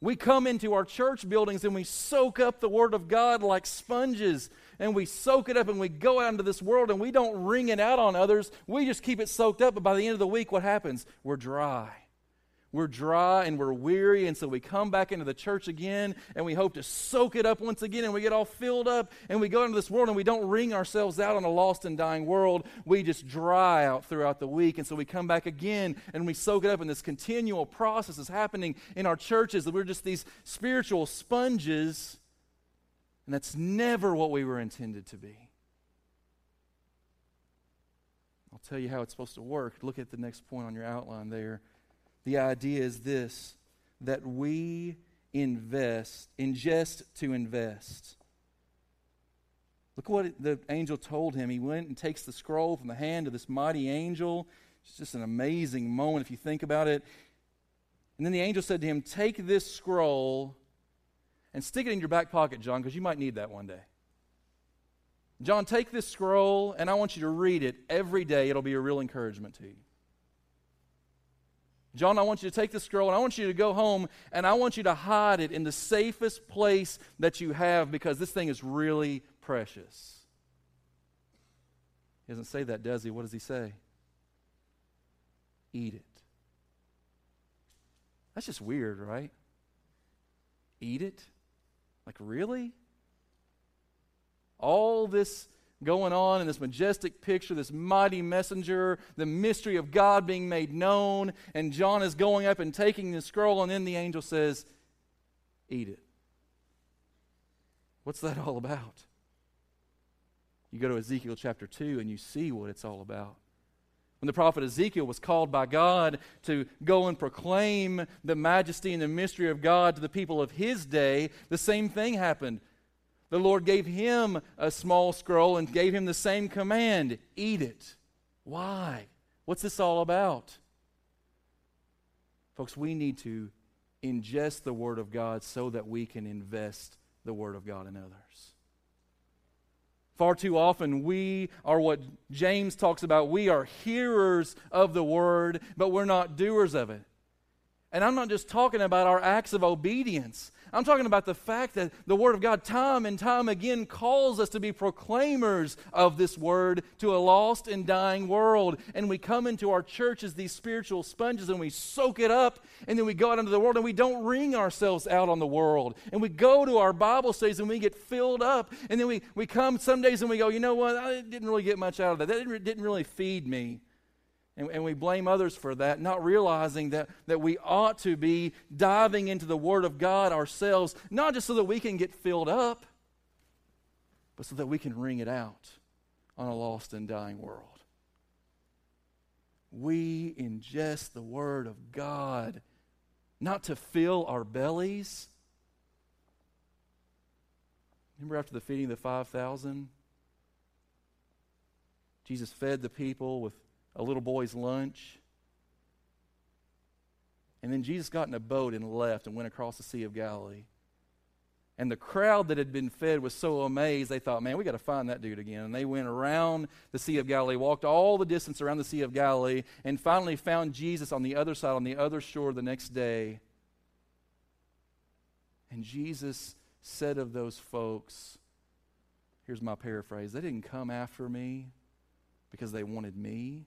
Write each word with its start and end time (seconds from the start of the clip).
We 0.00 0.16
come 0.16 0.46
into 0.46 0.72
our 0.72 0.84
church 0.84 1.28
buildings 1.28 1.64
and 1.64 1.74
we 1.74 1.84
soak 1.84 2.40
up 2.40 2.60
the 2.60 2.68
Word 2.68 2.94
of 2.94 3.06
God 3.06 3.42
like 3.42 3.66
sponges. 3.66 4.50
And 4.78 4.94
we 4.94 5.04
soak 5.04 5.48
it 5.48 5.56
up 5.56 5.68
and 5.68 5.78
we 5.78 5.88
go 5.88 6.20
out 6.20 6.32
into 6.32 6.42
this 6.42 6.62
world 6.62 6.90
and 6.90 6.98
we 6.98 7.10
don't 7.10 7.44
wring 7.44 7.68
it 7.68 7.80
out 7.80 7.98
on 7.98 8.16
others. 8.16 8.50
We 8.66 8.86
just 8.86 9.02
keep 9.02 9.20
it 9.20 9.28
soaked 9.28 9.62
up. 9.62 9.74
But 9.74 9.82
by 9.82 9.94
the 9.94 10.06
end 10.06 10.14
of 10.14 10.18
the 10.18 10.26
week, 10.26 10.52
what 10.52 10.62
happens? 10.62 11.06
We're 11.22 11.36
dry 11.36 12.03
we're 12.74 12.88
dry 12.88 13.44
and 13.44 13.56
we're 13.56 13.72
weary, 13.72 14.26
and 14.26 14.36
so 14.36 14.48
we 14.48 14.58
come 14.58 14.90
back 14.90 15.12
into 15.12 15.24
the 15.24 15.32
church 15.32 15.68
again 15.68 16.16
and 16.34 16.44
we 16.44 16.54
hope 16.54 16.74
to 16.74 16.82
soak 16.82 17.36
it 17.36 17.46
up 17.46 17.60
once 17.60 17.82
again, 17.82 18.02
and 18.02 18.12
we 18.12 18.20
get 18.20 18.32
all 18.32 18.44
filled 18.44 18.88
up 18.88 19.12
and 19.28 19.40
we 19.40 19.48
go 19.48 19.62
into 19.62 19.76
this 19.76 19.88
world 19.88 20.08
and 20.08 20.16
we 20.16 20.24
don't 20.24 20.48
wring 20.48 20.74
ourselves 20.74 21.20
out 21.20 21.36
on 21.36 21.44
a 21.44 21.48
lost 21.48 21.84
and 21.84 21.96
dying 21.96 22.26
world. 22.26 22.66
We 22.84 23.04
just 23.04 23.28
dry 23.28 23.86
out 23.86 24.06
throughout 24.06 24.40
the 24.40 24.48
week, 24.48 24.78
and 24.78 24.86
so 24.86 24.96
we 24.96 25.04
come 25.04 25.28
back 25.28 25.46
again 25.46 25.94
and 26.12 26.26
we 26.26 26.34
soak 26.34 26.64
it 26.64 26.70
up, 26.70 26.80
and 26.80 26.90
this 26.90 27.00
continual 27.00 27.64
process 27.64 28.18
is 28.18 28.26
happening 28.26 28.74
in 28.96 29.06
our 29.06 29.16
churches 29.16 29.64
that 29.64 29.72
we're 29.72 29.84
just 29.84 30.02
these 30.02 30.24
spiritual 30.42 31.06
sponges, 31.06 32.18
and 33.26 33.34
that's 33.34 33.54
never 33.54 34.16
what 34.16 34.32
we 34.32 34.44
were 34.44 34.58
intended 34.58 35.06
to 35.06 35.16
be. 35.16 35.36
I'll 38.52 38.60
tell 38.68 38.80
you 38.80 38.88
how 38.88 39.02
it's 39.02 39.12
supposed 39.12 39.34
to 39.34 39.42
work. 39.42 39.74
Look 39.82 40.00
at 40.00 40.10
the 40.10 40.16
next 40.16 40.48
point 40.48 40.66
on 40.66 40.74
your 40.74 40.84
outline 40.84 41.28
there. 41.28 41.60
The 42.24 42.38
idea 42.38 42.82
is 42.82 43.00
this 43.00 43.56
that 44.00 44.26
we 44.26 44.96
invest, 45.32 46.28
ingest 46.38 47.02
to 47.16 47.32
invest. 47.32 48.16
Look 49.96 50.08
what 50.08 50.34
the 50.40 50.58
angel 50.68 50.96
told 50.96 51.34
him. 51.34 51.50
He 51.50 51.60
went 51.60 51.88
and 51.88 51.96
takes 51.96 52.22
the 52.22 52.32
scroll 52.32 52.76
from 52.76 52.88
the 52.88 52.94
hand 52.94 53.26
of 53.26 53.32
this 53.32 53.48
mighty 53.48 53.88
angel. 53.88 54.48
It's 54.84 54.96
just 54.96 55.14
an 55.14 55.22
amazing 55.22 55.88
moment 55.88 56.26
if 56.26 56.30
you 56.30 56.36
think 56.36 56.62
about 56.62 56.88
it. 56.88 57.02
And 58.18 58.26
then 58.26 58.32
the 58.32 58.40
angel 58.40 58.62
said 58.62 58.80
to 58.80 58.86
him, 58.86 59.02
Take 59.02 59.46
this 59.46 59.72
scroll 59.72 60.56
and 61.52 61.62
stick 61.62 61.86
it 61.86 61.92
in 61.92 62.00
your 62.00 62.08
back 62.08 62.30
pocket, 62.30 62.60
John, 62.60 62.82
because 62.82 62.94
you 62.94 63.02
might 63.02 63.18
need 63.18 63.36
that 63.36 63.50
one 63.50 63.66
day. 63.66 63.80
John, 65.42 65.64
take 65.64 65.90
this 65.90 66.06
scroll 66.06 66.74
and 66.78 66.88
I 66.88 66.94
want 66.94 67.16
you 67.16 67.22
to 67.22 67.28
read 67.28 67.62
it 67.62 67.76
every 67.88 68.24
day. 68.24 68.50
It'll 68.50 68.62
be 68.62 68.74
a 68.74 68.80
real 68.80 69.00
encouragement 69.00 69.54
to 69.54 69.64
you. 69.64 69.76
John, 71.96 72.18
I 72.18 72.22
want 72.22 72.42
you 72.42 72.50
to 72.50 72.54
take 72.54 72.72
this 72.72 72.82
scroll 72.82 73.08
and 73.08 73.14
I 73.14 73.18
want 73.18 73.38
you 73.38 73.46
to 73.46 73.54
go 73.54 73.72
home 73.72 74.08
and 74.32 74.46
I 74.46 74.54
want 74.54 74.76
you 74.76 74.82
to 74.82 74.94
hide 74.94 75.40
it 75.40 75.52
in 75.52 75.62
the 75.62 75.72
safest 75.72 76.48
place 76.48 76.98
that 77.20 77.40
you 77.40 77.52
have 77.52 77.90
because 77.90 78.18
this 78.18 78.30
thing 78.30 78.48
is 78.48 78.64
really 78.64 79.22
precious. 79.40 80.18
He 82.26 82.32
doesn't 82.32 82.46
say 82.46 82.64
that, 82.64 82.82
does 82.82 83.04
he? 83.04 83.10
What 83.10 83.22
does 83.22 83.32
he 83.32 83.38
say? 83.38 83.74
Eat 85.72 85.94
it. 85.94 86.02
That's 88.34 88.46
just 88.46 88.60
weird, 88.60 88.98
right? 88.98 89.30
Eat 90.80 91.02
it? 91.02 91.22
Like, 92.06 92.16
really? 92.18 92.72
All 94.58 95.06
this 95.06 95.48
going 95.84 96.12
on 96.12 96.40
in 96.40 96.46
this 96.46 96.60
majestic 96.60 97.20
picture, 97.20 97.54
this 97.54 97.72
mighty 97.72 98.22
messenger, 98.22 98.98
the 99.16 99.26
mystery 99.26 99.76
of 99.76 99.90
God 99.90 100.26
being 100.26 100.48
made 100.48 100.72
known. 100.72 101.32
And 101.54 101.72
John 101.72 102.02
is 102.02 102.14
going 102.14 102.46
up 102.46 102.58
and 102.58 102.74
taking 102.74 103.12
the 103.12 103.20
scroll, 103.20 103.62
and 103.62 103.70
then 103.70 103.84
the 103.84 103.96
angel 103.96 104.22
says, 104.22 104.64
Eat 105.68 105.88
it. 105.88 106.00
What's 108.04 108.20
that 108.20 108.38
all 108.38 108.56
about? 108.56 109.04
You 110.70 110.80
go 110.80 110.88
to 110.88 110.98
Ezekiel 110.98 111.36
chapter 111.36 111.66
2 111.66 112.00
and 112.00 112.10
you 112.10 112.16
see 112.16 112.50
what 112.50 112.68
it's 112.68 112.84
all 112.84 113.00
about. 113.00 113.36
When 114.20 114.26
the 114.26 114.32
prophet 114.32 114.64
Ezekiel 114.64 115.06
was 115.06 115.18
called 115.18 115.52
by 115.52 115.66
God 115.66 116.18
to 116.44 116.66
go 116.82 117.06
and 117.06 117.18
proclaim 117.18 118.06
the 118.24 118.34
majesty 118.34 118.92
and 118.92 119.02
the 119.02 119.08
mystery 119.08 119.50
of 119.50 119.60
God 119.60 119.94
to 119.94 120.00
the 120.00 120.08
people 120.08 120.40
of 120.40 120.52
his 120.52 120.84
day, 120.84 121.30
the 121.48 121.58
same 121.58 121.88
thing 121.88 122.14
happened. 122.14 122.60
The 123.30 123.38
Lord 123.38 123.64
gave 123.64 123.86
him 123.86 124.40
a 124.58 124.70
small 124.70 125.12
scroll 125.12 125.56
and 125.56 125.72
gave 125.72 125.94
him 125.94 126.04
the 126.04 126.14
same 126.14 126.48
command 126.48 127.18
eat 127.36 127.62
it. 127.62 127.96
Why? 128.44 129.06
What's 129.44 129.62
this 129.62 129.80
all 129.80 130.00
about? 130.00 130.58
Folks, 132.54 132.76
we 132.76 132.94
need 132.94 133.18
to 133.18 133.50
ingest 134.02 134.62
the 134.62 134.72
Word 134.72 134.98
of 134.98 135.10
God 135.10 135.42
so 135.42 135.70
that 135.70 135.88
we 135.88 136.06
can 136.06 136.26
invest 136.26 136.96
the 137.24 137.32
Word 137.32 137.56
of 137.56 137.66
God 137.66 137.88
in 137.88 137.96
others. 137.96 138.52
Far 140.16 140.36
too 140.36 140.56
often, 140.56 141.02
we 141.02 141.48
are 141.64 141.80
what 141.80 142.00
James 142.30 142.76
talks 142.76 143.02
about. 143.02 143.30
We 143.30 143.48
are 143.48 143.64
hearers 143.64 144.54
of 144.70 144.94
the 144.94 145.02
Word, 145.02 145.60
but 145.76 145.88
we're 145.88 146.04
not 146.04 146.36
doers 146.36 146.74
of 146.74 146.90
it. 146.90 147.02
And 147.90 148.04
I'm 148.04 148.14
not 148.14 148.28
just 148.28 148.48
talking 148.48 148.80
about 148.80 149.08
our 149.08 149.20
acts 149.20 149.52
of 149.52 149.64
obedience. 149.64 150.52
I'm 150.74 150.82
talking 150.82 151.06
about 151.06 151.24
the 151.24 151.34
fact 151.34 151.74
that 151.74 151.92
the 152.06 152.16
Word 152.16 152.34
of 152.34 152.40
God, 152.40 152.64
time 152.64 153.06
and 153.06 153.16
time 153.16 153.48
again, 153.48 153.86
calls 153.86 154.40
us 154.40 154.48
to 154.50 154.60
be 154.60 154.72
proclaimers 154.72 155.76
of 155.92 156.18
this 156.18 156.36
Word 156.36 156.82
to 156.98 157.14
a 157.14 157.18
lost 157.18 157.68
and 157.68 157.86
dying 157.86 158.26
world. 158.26 158.78
And 158.92 159.08
we 159.08 159.16
come 159.16 159.46
into 159.46 159.70
our 159.70 159.82
churches, 159.82 160.34
these 160.34 160.50
spiritual 160.50 161.04
sponges, 161.04 161.48
and 161.48 161.60
we 161.60 161.70
soak 161.70 162.18
it 162.18 162.32
up, 162.32 162.58
and 162.88 162.98
then 162.98 163.06
we 163.06 163.14
go 163.14 163.30
out 163.30 163.38
into 163.38 163.52
the 163.52 163.60
world 163.60 163.76
and 163.76 163.84
we 163.84 163.92
don't 163.92 164.24
wring 164.24 164.56
ourselves 164.56 165.06
out 165.06 165.28
on 165.28 165.38
the 165.38 165.46
world. 165.46 165.94
And 166.12 166.20
we 166.20 166.28
go 166.28 166.64
to 166.64 166.78
our 166.78 166.92
Bible 166.92 167.32
studies 167.32 167.60
and 167.60 167.68
we 167.68 167.78
get 167.78 167.94
filled 167.94 168.42
up, 168.42 168.72
and 168.90 168.98
then 168.98 169.06
we, 169.06 169.22
we 169.36 169.46
come 169.46 169.78
some 169.78 170.02
days 170.02 170.22
and 170.22 170.30
we 170.30 170.38
go, 170.38 170.48
you 170.48 170.58
know 170.58 170.74
what, 170.74 170.96
I 170.96 171.20
didn't 171.20 171.48
really 171.48 171.62
get 171.62 171.78
much 171.78 172.00
out 172.00 172.12
of 172.12 172.18
that. 172.18 172.26
That 172.26 172.38
didn't, 172.38 172.64
didn't 172.64 172.82
really 172.82 173.04
feed 173.04 173.46
me. 173.46 173.80
And, 174.56 174.70
and, 174.70 174.84
we 174.84 174.94
blame 174.94 175.26
others 175.26 175.56
for 175.56 175.74
that, 175.74 176.00
not 176.00 176.24
realizing 176.24 176.90
that, 176.90 177.08
that 177.26 177.40
we 177.40 177.58
ought 177.58 177.98
to 177.98 178.16
be 178.16 178.52
diving 178.74 179.26
into 179.26 179.46
the 179.46 179.56
Word 179.56 179.84
of 179.84 179.98
God 179.98 180.30
ourselves, 180.30 180.94
not 181.10 181.34
just 181.34 181.48
so 181.48 181.54
that 181.54 181.64
we 181.64 181.80
can 181.80 181.96
get 181.96 182.14
filled 182.14 182.48
up, 182.48 182.86
but 184.36 184.46
so 184.46 184.54
that 184.54 184.66
we 184.66 184.78
can 184.78 184.96
wring 184.96 185.18
it 185.18 185.26
out 185.26 185.70
on 186.38 186.46
a 186.46 186.54
lost 186.54 186.92
and 186.92 187.08
dying 187.08 187.40
world. 187.40 187.80
We 189.72 190.34
ingest 190.38 191.14
the 191.14 191.22
Word 191.22 191.66
of 191.66 191.90
God 191.90 192.60
not 193.40 193.64
to 193.64 193.74
fill 193.74 194.24
our 194.28 194.44
bellies. 194.44 195.28
Remember 198.18 198.36
after 198.36 198.54
the 198.54 198.60
feeding 198.60 198.84
of 198.84 198.90
the 198.90 198.96
5,000? 198.96 199.88
Jesus 202.24 202.52
fed 202.52 202.82
the 202.82 202.88
people 202.88 203.42
with 203.42 203.52
a 203.96 204.02
little 204.02 204.22
boy's 204.22 204.54
lunch. 204.54 205.18
And 207.62 207.72
then 207.72 207.82
Jesus 207.82 208.08
got 208.08 208.28
in 208.28 208.34
a 208.34 208.40
boat 208.40 208.74
and 208.74 208.92
left 208.92 209.26
and 209.26 209.34
went 209.34 209.46
across 209.46 209.76
the 209.76 209.82
Sea 209.82 210.02
of 210.02 210.14
Galilee. 210.14 210.64
And 211.76 211.90
the 211.90 211.96
crowd 211.96 212.48
that 212.48 212.58
had 212.58 212.72
been 212.72 212.88
fed 212.88 213.20
was 213.20 213.34
so 213.34 213.62
amazed, 213.62 214.08
they 214.08 214.20
thought, 214.20 214.42
man, 214.42 214.56
we 214.56 214.64
got 214.64 214.72
to 214.72 214.78
find 214.78 215.08
that 215.08 215.20
dude 215.20 215.40
again. 215.40 215.64
And 215.64 215.74
they 215.74 215.84
went 215.84 216.06
around 216.06 216.68
the 216.92 217.00
Sea 217.00 217.18
of 217.18 217.26
Galilee, 217.26 217.56
walked 217.56 217.84
all 217.84 218.16
the 218.16 218.24
distance 218.24 218.60
around 218.60 218.78
the 218.78 218.84
Sea 218.84 219.00
of 219.00 219.12
Galilee, 219.12 219.64
and 219.82 220.00
finally 220.00 220.36
found 220.36 220.72
Jesus 220.72 221.10
on 221.10 221.24
the 221.24 221.34
other 221.34 221.54
side, 221.54 221.72
on 221.72 221.82
the 221.82 221.96
other 221.96 222.20
shore 222.20 222.52
the 222.52 222.62
next 222.62 222.90
day. 222.90 223.40
And 225.70 225.82
Jesus 225.82 226.54
said 226.80 227.18
of 227.18 227.32
those 227.32 227.58
folks, 227.58 228.38
here's 229.46 229.62
my 229.62 229.74
paraphrase 229.74 230.32
they 230.32 230.40
didn't 230.40 230.62
come 230.62 230.90
after 230.90 231.28
me 231.28 231.70
because 232.52 232.70
they 232.70 232.84
wanted 232.84 233.16
me, 233.16 233.64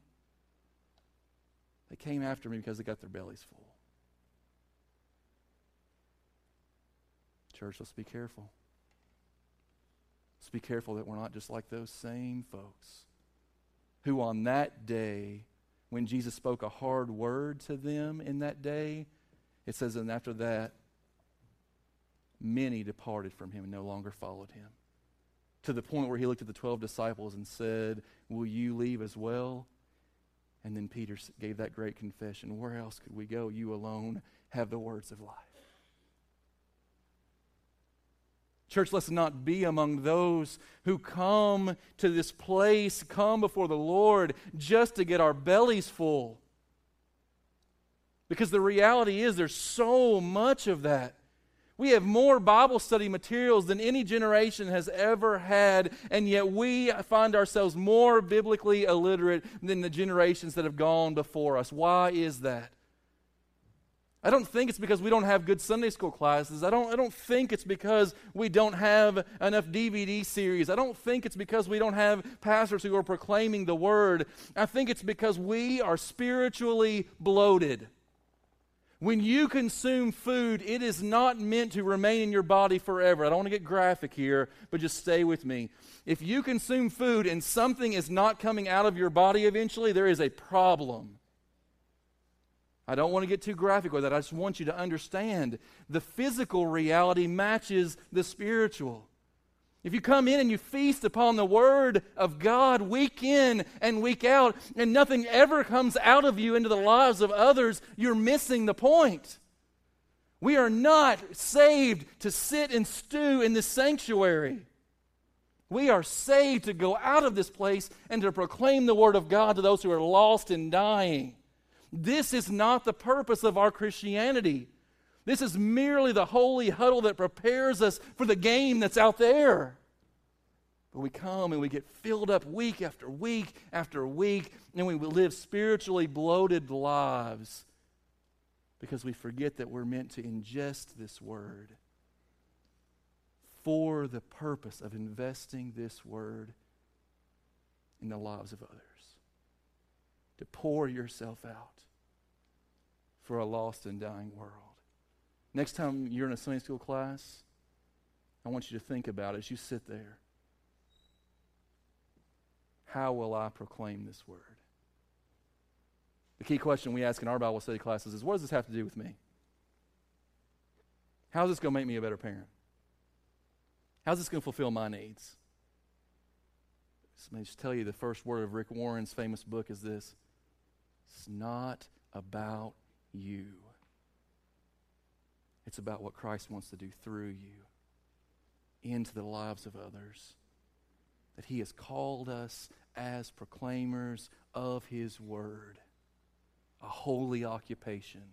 they 1.89 1.95
came 1.95 2.23
after 2.23 2.50
me 2.50 2.58
because 2.58 2.78
they 2.78 2.84
got 2.84 3.00
their 3.00 3.10
bellies 3.10 3.45
full. 3.50 3.67
Church, 7.54 7.78
let's 7.80 7.93
be 7.93 8.04
careful. 8.04 8.52
Let's 10.39 10.50
be 10.50 10.60
careful 10.60 10.95
that 10.95 11.08
we're 11.08 11.17
not 11.17 11.34
just 11.34 11.50
like 11.50 11.69
those 11.69 11.89
same 11.89 12.45
folks 12.52 13.06
who, 14.04 14.21
on 14.21 14.43
that 14.43 14.86
day, 14.86 15.45
when 15.89 16.06
Jesus 16.06 16.34
spoke 16.36 16.62
a 16.62 16.69
hard 16.69 17.10
word 17.10 17.60
to 17.62 17.76
them 17.76 18.21
in 18.21 18.39
that 18.39 18.62
day, 18.62 19.08
it 19.65 19.76
says, 19.76 19.95
and 19.95 20.12
after 20.12 20.34
that, 20.34 20.73
many 22.39 22.84
departed 22.84 23.34
from 23.34 23.52
him 23.52 23.63
and 23.63 23.71
no 23.71 23.84
longer 23.84 24.12
followed 24.12 24.52
him. 24.52 24.67
To 25.63 25.73
the 25.73 25.82
point 25.82 26.08
where 26.08 26.17
he 26.17 26.26
looked 26.26 26.41
at 26.41 26.47
the 26.47 26.54
12 26.54 26.80
disciples 26.80 27.34
and 27.34 27.45
said, 27.45 28.04
Will 28.30 28.45
you 28.45 28.76
leave 28.76 29.02
as 29.02 29.17
well? 29.17 29.67
And 30.67 30.75
then 30.75 30.89
Peter 30.89 31.17
gave 31.39 31.56
that 31.58 31.73
great 31.73 31.95
confession 31.95 32.60
Where 32.60 32.77
else 32.77 32.99
could 32.99 33.15
we 33.15 33.25
go? 33.25 33.47
You 33.47 33.73
alone 33.73 34.21
have 34.49 34.69
the 34.69 34.77
words 34.77 35.13
of 35.13 35.21
life. 35.21 35.34
Church, 38.67 38.91
let's 38.91 39.10
not 39.10 39.45
be 39.45 39.63
among 39.63 40.03
those 40.03 40.60
who 40.84 40.97
come 40.97 41.77
to 41.99 42.10
this 42.10 42.34
place, 42.34 43.01
come 43.01 43.39
before 43.39 43.69
the 43.69 43.77
Lord 43.77 44.34
just 44.58 44.95
to 44.95 45.06
get 45.06 45.21
our 45.21 45.34
bellies 45.34 45.88
full. 45.88 46.38
Because 48.27 48.51
the 48.51 48.60
reality 48.60 49.21
is, 49.21 49.38
there's 49.38 49.56
so 49.56 50.19
much 50.19 50.67
of 50.67 50.82
that. 50.82 51.15
We 51.77 51.91
have 51.91 52.03
more 52.03 52.39
Bible 52.39 52.79
study 52.79 53.07
materials 53.07 53.67
than 53.67 53.79
any 53.79 54.03
generation 54.03 54.67
has 54.67 54.89
ever 54.89 55.37
had, 55.37 55.91
and 56.09 56.27
yet 56.27 56.51
we 56.51 56.91
find 57.03 57.35
ourselves 57.35 57.75
more 57.75 58.19
biblically 58.19 58.85
illiterate 58.85 59.45
than 59.61 59.81
the 59.81 59.89
generations 59.89 60.55
that 60.55 60.65
have 60.65 60.75
gone 60.75 61.13
before 61.13 61.55
us. 61.55 61.71
Why 61.71 62.09
is 62.09 62.41
that? 62.41 62.71
I 64.23 64.31
don't 64.31 64.47
think 64.47 64.69
it's 64.69 64.79
because 64.79 65.01
we 65.01 65.11
don't 65.11 65.23
have 65.23 65.45
good 65.45 65.61
Sunday 65.61 65.91
school 65.91 66.09
classes. 66.09 66.63
I 66.63 66.71
don't, 66.71 66.91
I 66.91 66.95
don't 66.95 67.13
think 67.13 67.53
it's 67.53 67.63
because 67.63 68.15
we 68.33 68.49
don't 68.49 68.73
have 68.73 69.23
enough 69.39 69.67
DVD 69.67 70.25
series. 70.25 70.71
I 70.71 70.75
don't 70.75 70.97
think 70.97 71.25
it's 71.27 71.35
because 71.35 71.69
we 71.69 71.77
don't 71.77 71.93
have 71.93 72.25
pastors 72.41 72.81
who 72.81 72.95
are 72.95 73.03
proclaiming 73.03 73.65
the 73.65 73.75
word. 73.75 74.25
I 74.55 74.65
think 74.65 74.89
it's 74.89 75.03
because 75.03 75.37
we 75.37 75.79
are 75.79 75.95
spiritually 75.95 77.07
bloated. 77.19 77.87
When 78.99 79.19
you 79.19 79.47
consume 79.47 80.12
food, 80.12 80.63
it 80.65 80.81
is 80.81 81.03
not 81.03 81.39
meant 81.39 81.73
to 81.73 81.83
remain 81.83 82.23
in 82.23 82.31
your 82.31 82.41
body 82.41 82.79
forever. 82.79 83.23
I 83.23 83.29
don't 83.29 83.38
want 83.38 83.45
to 83.45 83.51
get 83.51 83.63
graphic 83.63 84.13
here, 84.13 84.49
but 84.71 84.81
just 84.81 84.97
stay 84.97 85.23
with 85.23 85.45
me. 85.45 85.69
If 86.05 86.21
you 86.21 86.41
consume 86.41 86.89
food 86.89 87.27
and 87.27 87.43
something 87.43 87.93
is 87.93 88.10
not 88.10 88.39
coming 88.39 88.67
out 88.67 88.88
of 88.88 88.97
your 88.97 89.12
body 89.12 89.45
eventually, 89.45 89.91
there 89.91 90.07
is 90.07 90.19
a 90.19 90.29
problem. 90.29 91.19
I 92.88 92.95
don't 92.95 93.12
want 93.12 93.21
to 93.23 93.27
get 93.27 93.41
too 93.41 93.53
graphic 93.53 93.91
with 93.91 94.01
that. 94.01 94.13
I 94.13 94.19
just 94.19 94.33
want 94.33 94.60
you 94.60 94.65
to 94.65 94.77
understand 94.77 95.60
the 95.89 96.01
physical 96.01 96.65
reality 96.65 97.27
matches 97.27 97.97
the 98.12 98.23
spiritual. 98.23 99.06
If 99.88 99.93
you 99.93 100.02
come 100.02 100.28
in 100.28 100.41
and 100.41 100.52
you 100.52 100.58
feast 100.58 101.06
upon 101.06 101.38
the 101.38 101.45
Word 101.45 102.04
of 102.17 102.39
God 102.39 102.82
week 102.82 103.23
in 103.23 103.63
and 103.80 104.02
week 104.02 104.26
out, 104.26 104.58
and 104.76 104.91
nothing 104.91 105.26
ever 105.28 105.63
comes 105.63 105.95
out 106.04 106.26
of 106.26 106.38
you 106.38 106.56
into 106.56 106.67
the 106.67 106.76
lives 106.76 107.21
of 107.21 107.32
others, 107.32 107.82
you're 107.95 108.13
missing 108.13 108.65
the 108.65 108.73
point. 108.73 109.39
We 110.41 110.58
are 110.58 110.69
not 110.69 111.19
saved 111.32 112.06
to 112.19 112.32
sit 112.32 112.73
and 112.73 112.86
stew 112.86 113.41
in 113.41 113.54
this 113.54 113.65
sanctuary. 113.65 114.60
We 115.69 115.89
are 115.89 116.04
saved 116.04 116.65
to 116.65 116.73
go 116.73 116.97
out 116.97 117.23
of 117.23 117.36
this 117.36 117.50
place 117.50 117.89
and 118.10 118.21
to 118.23 118.34
proclaim 118.34 118.88
the 118.88 118.93
Word 118.93 119.15
of 119.15 119.30
God 119.30 119.56
to 119.56 119.62
those 119.62 119.84
who 119.84 119.91
are 119.93 120.02
lost 120.02 120.52
and 120.52 120.69
dying. 120.69 121.34
This 121.93 122.34
is 122.34 122.52
not 122.52 122.84
the 122.84 122.91
purpose 122.91 123.45
of 123.45 123.58
our 123.58 123.71
Christianity. 123.71 124.67
This 125.27 125.41
is 125.41 125.57
merely 125.57 126.13
the 126.13 126.23
holy 126.23 126.69
huddle 126.69 127.01
that 127.01 127.17
prepares 127.17 127.81
us 127.81 127.99
for 128.15 128.25
the 128.25 128.33
game 128.33 128.79
that's 128.79 128.95
out 128.95 129.17
there. 129.17 129.77
But 130.93 131.01
we 131.01 131.09
come 131.09 131.51
and 131.51 131.59
we 131.59 131.67
get 131.67 131.85
filled 132.01 132.31
up 132.31 132.45
week 132.45 132.81
after 132.81 133.09
week 133.09 133.53
after 133.73 134.07
week, 134.07 134.53
and 134.73 134.87
we 134.87 134.95
live 134.95 135.33
spiritually 135.33 136.07
bloated 136.07 136.71
lives 136.71 137.65
because 138.79 139.03
we 139.03 139.11
forget 139.11 139.57
that 139.57 139.69
we're 139.69 139.83
meant 139.83 140.11
to 140.11 140.23
ingest 140.23 140.95
this 140.97 141.21
word 141.21 141.71
for 143.65 144.07
the 144.07 144.21
purpose 144.21 144.79
of 144.79 144.93
investing 144.93 145.73
this 145.75 146.05
word 146.05 146.53
in 148.01 148.07
the 148.07 148.17
lives 148.17 148.53
of 148.53 148.63
others. 148.63 148.79
To 150.37 150.45
pour 150.45 150.87
yourself 150.87 151.43
out 151.43 151.83
for 153.23 153.39
a 153.39 153.45
lost 153.45 153.85
and 153.85 153.99
dying 153.99 154.31
world. 154.33 154.66
Next 155.57 155.71
time 155.71 156.07
you're 156.11 156.27
in 156.27 156.33
a 156.33 156.37
Sunday 156.37 156.59
school 156.59 156.77
class, 156.77 157.41
I 158.45 158.49
want 158.49 158.69
you 158.69 158.77
to 158.77 158.85
think 158.85 159.07
about 159.07 159.35
as 159.35 159.49
you 159.49 159.57
sit 159.57 159.87
there. 159.87 160.19
how 162.85 163.11
will 163.11 163.33
I 163.33 163.49
proclaim 163.49 164.05
this 164.05 164.27
word? 164.27 164.57
The 166.37 166.43
key 166.43 166.59
question 166.59 166.93
we 166.93 167.03
ask 167.03 167.23
in 167.23 167.27
our 167.27 167.39
Bible 167.39 167.59
study 167.59 167.79
classes 167.79 168.13
is 168.13 168.23
what 168.23 168.35
does 168.35 168.43
this 168.43 168.51
have 168.51 168.67
to 168.67 168.71
do 168.71 168.85
with 168.85 168.95
me? 168.95 169.15
How's 171.31 171.49
this 171.49 171.59
going 171.59 171.73
to 171.73 171.79
make 171.79 171.87
me 171.87 171.95
a 171.95 172.01
better 172.01 172.17
parent? 172.17 172.45
How's 174.05 174.19
this 174.19 174.29
going 174.29 174.41
to 174.41 174.43
fulfill 174.43 174.69
my 174.69 174.87
needs? 174.87 175.37
Let 177.31 177.39
me 177.39 177.45
just 177.45 177.57
tell 177.57 177.73
you 177.73 177.83
the 177.83 177.93
first 177.93 178.27
word 178.27 178.43
of 178.43 178.53
Rick 178.53 178.67
Warren's 178.69 179.11
famous 179.11 179.43
book 179.43 179.71
is 179.71 179.81
this 179.81 180.13
It's 181.09 181.27
not 181.27 181.87
about 182.13 182.73
you, 183.11 183.53
it's 185.67 185.77
about 185.77 186.01
what 186.01 186.13
Christ 186.13 186.49
wants 186.49 186.69
to 186.69 186.77
do 186.77 186.89
through 187.03 187.27
you 187.27 187.65
into 188.82 189.13
the 189.13 189.21
lives 189.21 189.65
of 189.65 189.75
others. 189.75 190.34
That 191.36 191.45
He 191.45 191.60
has 191.60 191.73
called 191.73 192.30
us 192.30 192.69
as 192.95 193.30
proclaimers 193.30 194.30
of 194.56 194.86
His 194.86 195.19
Word, 195.19 195.77
a 196.82 196.88
holy 196.88 197.43
occupation. 197.43 198.23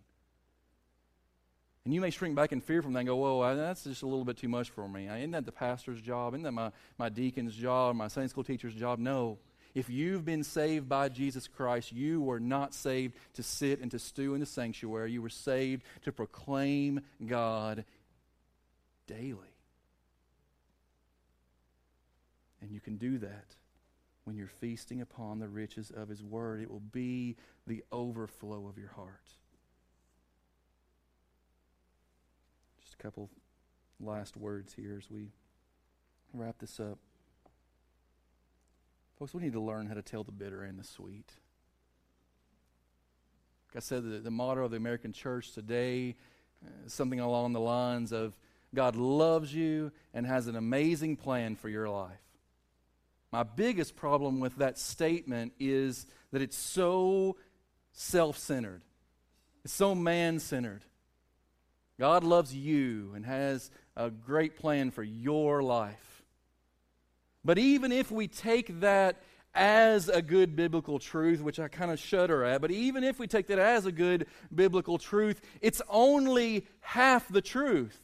And 1.85 1.93
you 1.93 2.01
may 2.01 2.11
shrink 2.11 2.35
back 2.35 2.53
in 2.53 2.63
fear 2.63 2.81
from 2.81 2.95
that 2.95 3.01
and 3.01 3.09
go, 3.09 3.17
whoa, 3.17 3.57
that's 3.57 3.85
just 3.85 4.03
a 4.03 4.07
little 4.07 4.25
bit 4.25 4.39
too 4.39 4.49
much 4.49 4.71
for 4.71 4.89
me. 4.89 5.07
Isn't 5.07 5.33
that 5.33 5.45
the 5.45 5.53
pastor's 5.53 6.01
job? 6.01 6.33
Isn't 6.33 6.45
that 6.45 6.53
my, 6.53 6.71
my 6.97 7.11
deacon's 7.11 7.55
job, 7.55 7.95
my 7.97 8.09
Sunday 8.09 8.29
school 8.29 8.45
teacher's 8.45 8.75
job? 8.75 8.99
No. 8.99 9.39
If 9.75 9.91
you've 9.91 10.25
been 10.25 10.45
saved 10.45 10.89
by 10.89 11.09
Jesus 11.09 11.49
Christ, 11.49 11.93
you 11.93 12.21
were 12.21 12.39
not 12.39 12.75
saved 12.75 13.15
to 13.35 13.43
sit 13.43 13.81
and 13.81 13.91
to 13.91 13.99
stew 13.99 14.35
in 14.35 14.41
the 14.41 14.47
sanctuary. 14.47 15.11
You 15.11 15.21
were 15.21 15.29
saved 15.29 15.83
to 16.03 16.13
proclaim 16.13 17.01
God 17.27 17.85
daily. 19.09 19.39
And 22.63 22.71
you 22.71 22.81
can 22.81 22.97
do 22.97 23.19
that 23.19 23.57
when 24.25 24.37
you're 24.37 24.47
feasting 24.47 25.01
upon 25.01 25.41
the 25.41 25.49
riches 25.49 25.91
of 25.91 26.09
His 26.09 26.23
Word. 26.23 26.63
It 26.63 26.71
will 26.71 26.81
be 26.81 27.37
the 27.67 27.83
overflow 27.91 28.69
of 28.69 28.79
your 28.79 28.93
heart. 28.95 29.29
Just 32.81 32.95
a 32.95 33.03
couple 33.03 33.29
last 34.01 34.37
words 34.37 34.73
here 34.73 34.97
as 34.97 35.11
we 35.11 35.33
wrap 36.33 36.59
this 36.59 36.79
up. 36.79 36.99
Folks, 39.19 39.33
we 39.33 39.43
need 39.43 39.53
to 39.53 39.61
learn 39.61 39.87
how 39.87 39.95
to 39.95 40.03
tell 40.03 40.25
the 40.25 40.33
bitter 40.33 40.63
and 40.63 40.79
the 40.79 40.85
sweet. 40.85 41.31
Like 43.69 43.77
I 43.77 43.81
said, 43.81 44.03
the, 44.03 44.19
the 44.19 44.31
motto 44.31 44.65
of 44.65 44.73
the 44.73 44.77
American 44.77 45.13
church 45.13 45.53
today 45.53 46.17
uh, 46.65 46.69
something 46.89 47.21
along 47.21 47.53
the 47.53 47.61
lines 47.61 48.13
of 48.13 48.37
God 48.75 48.97
loves 48.97 49.55
you 49.55 49.93
and 50.13 50.27
has 50.27 50.47
an 50.47 50.57
amazing 50.57 51.17
plan 51.17 51.55
for 51.55 51.69
your 51.69 51.89
life. 51.89 52.19
My 53.31 53.43
biggest 53.43 53.97
problem 53.97 54.41
with 54.41 54.57
that 54.57 54.79
statement 54.79 55.53
is 55.59 56.07
that 56.33 56.43
it's 56.43 56.57
so 56.57 57.37
self 57.93 58.39
centered, 58.39 58.83
it's 59.65 59.75
so 59.75 59.95
man 59.95 60.41
centered. 60.41 60.85
God 61.99 62.25
loves 62.25 62.53
you 62.53 63.13
and 63.15 63.25
has 63.25 63.71
a 63.97 64.11
great 64.11 64.57
plan 64.57 64.91
for 64.91 65.05
your 65.05 65.63
life. 65.63 66.14
But 67.45 67.59
even 67.59 67.93
if 67.93 68.11
we 68.11 68.27
take 68.27 68.81
that 68.81 69.23
as 69.55 70.09
a 70.09 70.23
good 70.23 70.57
biblical 70.57 70.99
truth, 70.99 71.41
which 71.41 71.61
I 71.61 71.69
kind 71.69 71.91
of 71.91 71.99
shudder 71.99 72.43
at, 72.45 72.61
but 72.61 72.71
even 72.71 73.05
if 73.05 73.19
we 73.19 73.27
take 73.27 73.47
that 73.49 73.59
as 73.59 73.87
a 73.87 73.93
good 73.93 74.27
biblical 74.53 74.99
truth, 74.99 75.41
it's 75.61 75.83
only 75.89 76.67
half 76.81 77.29
the 77.29 77.43
truth. 77.43 78.01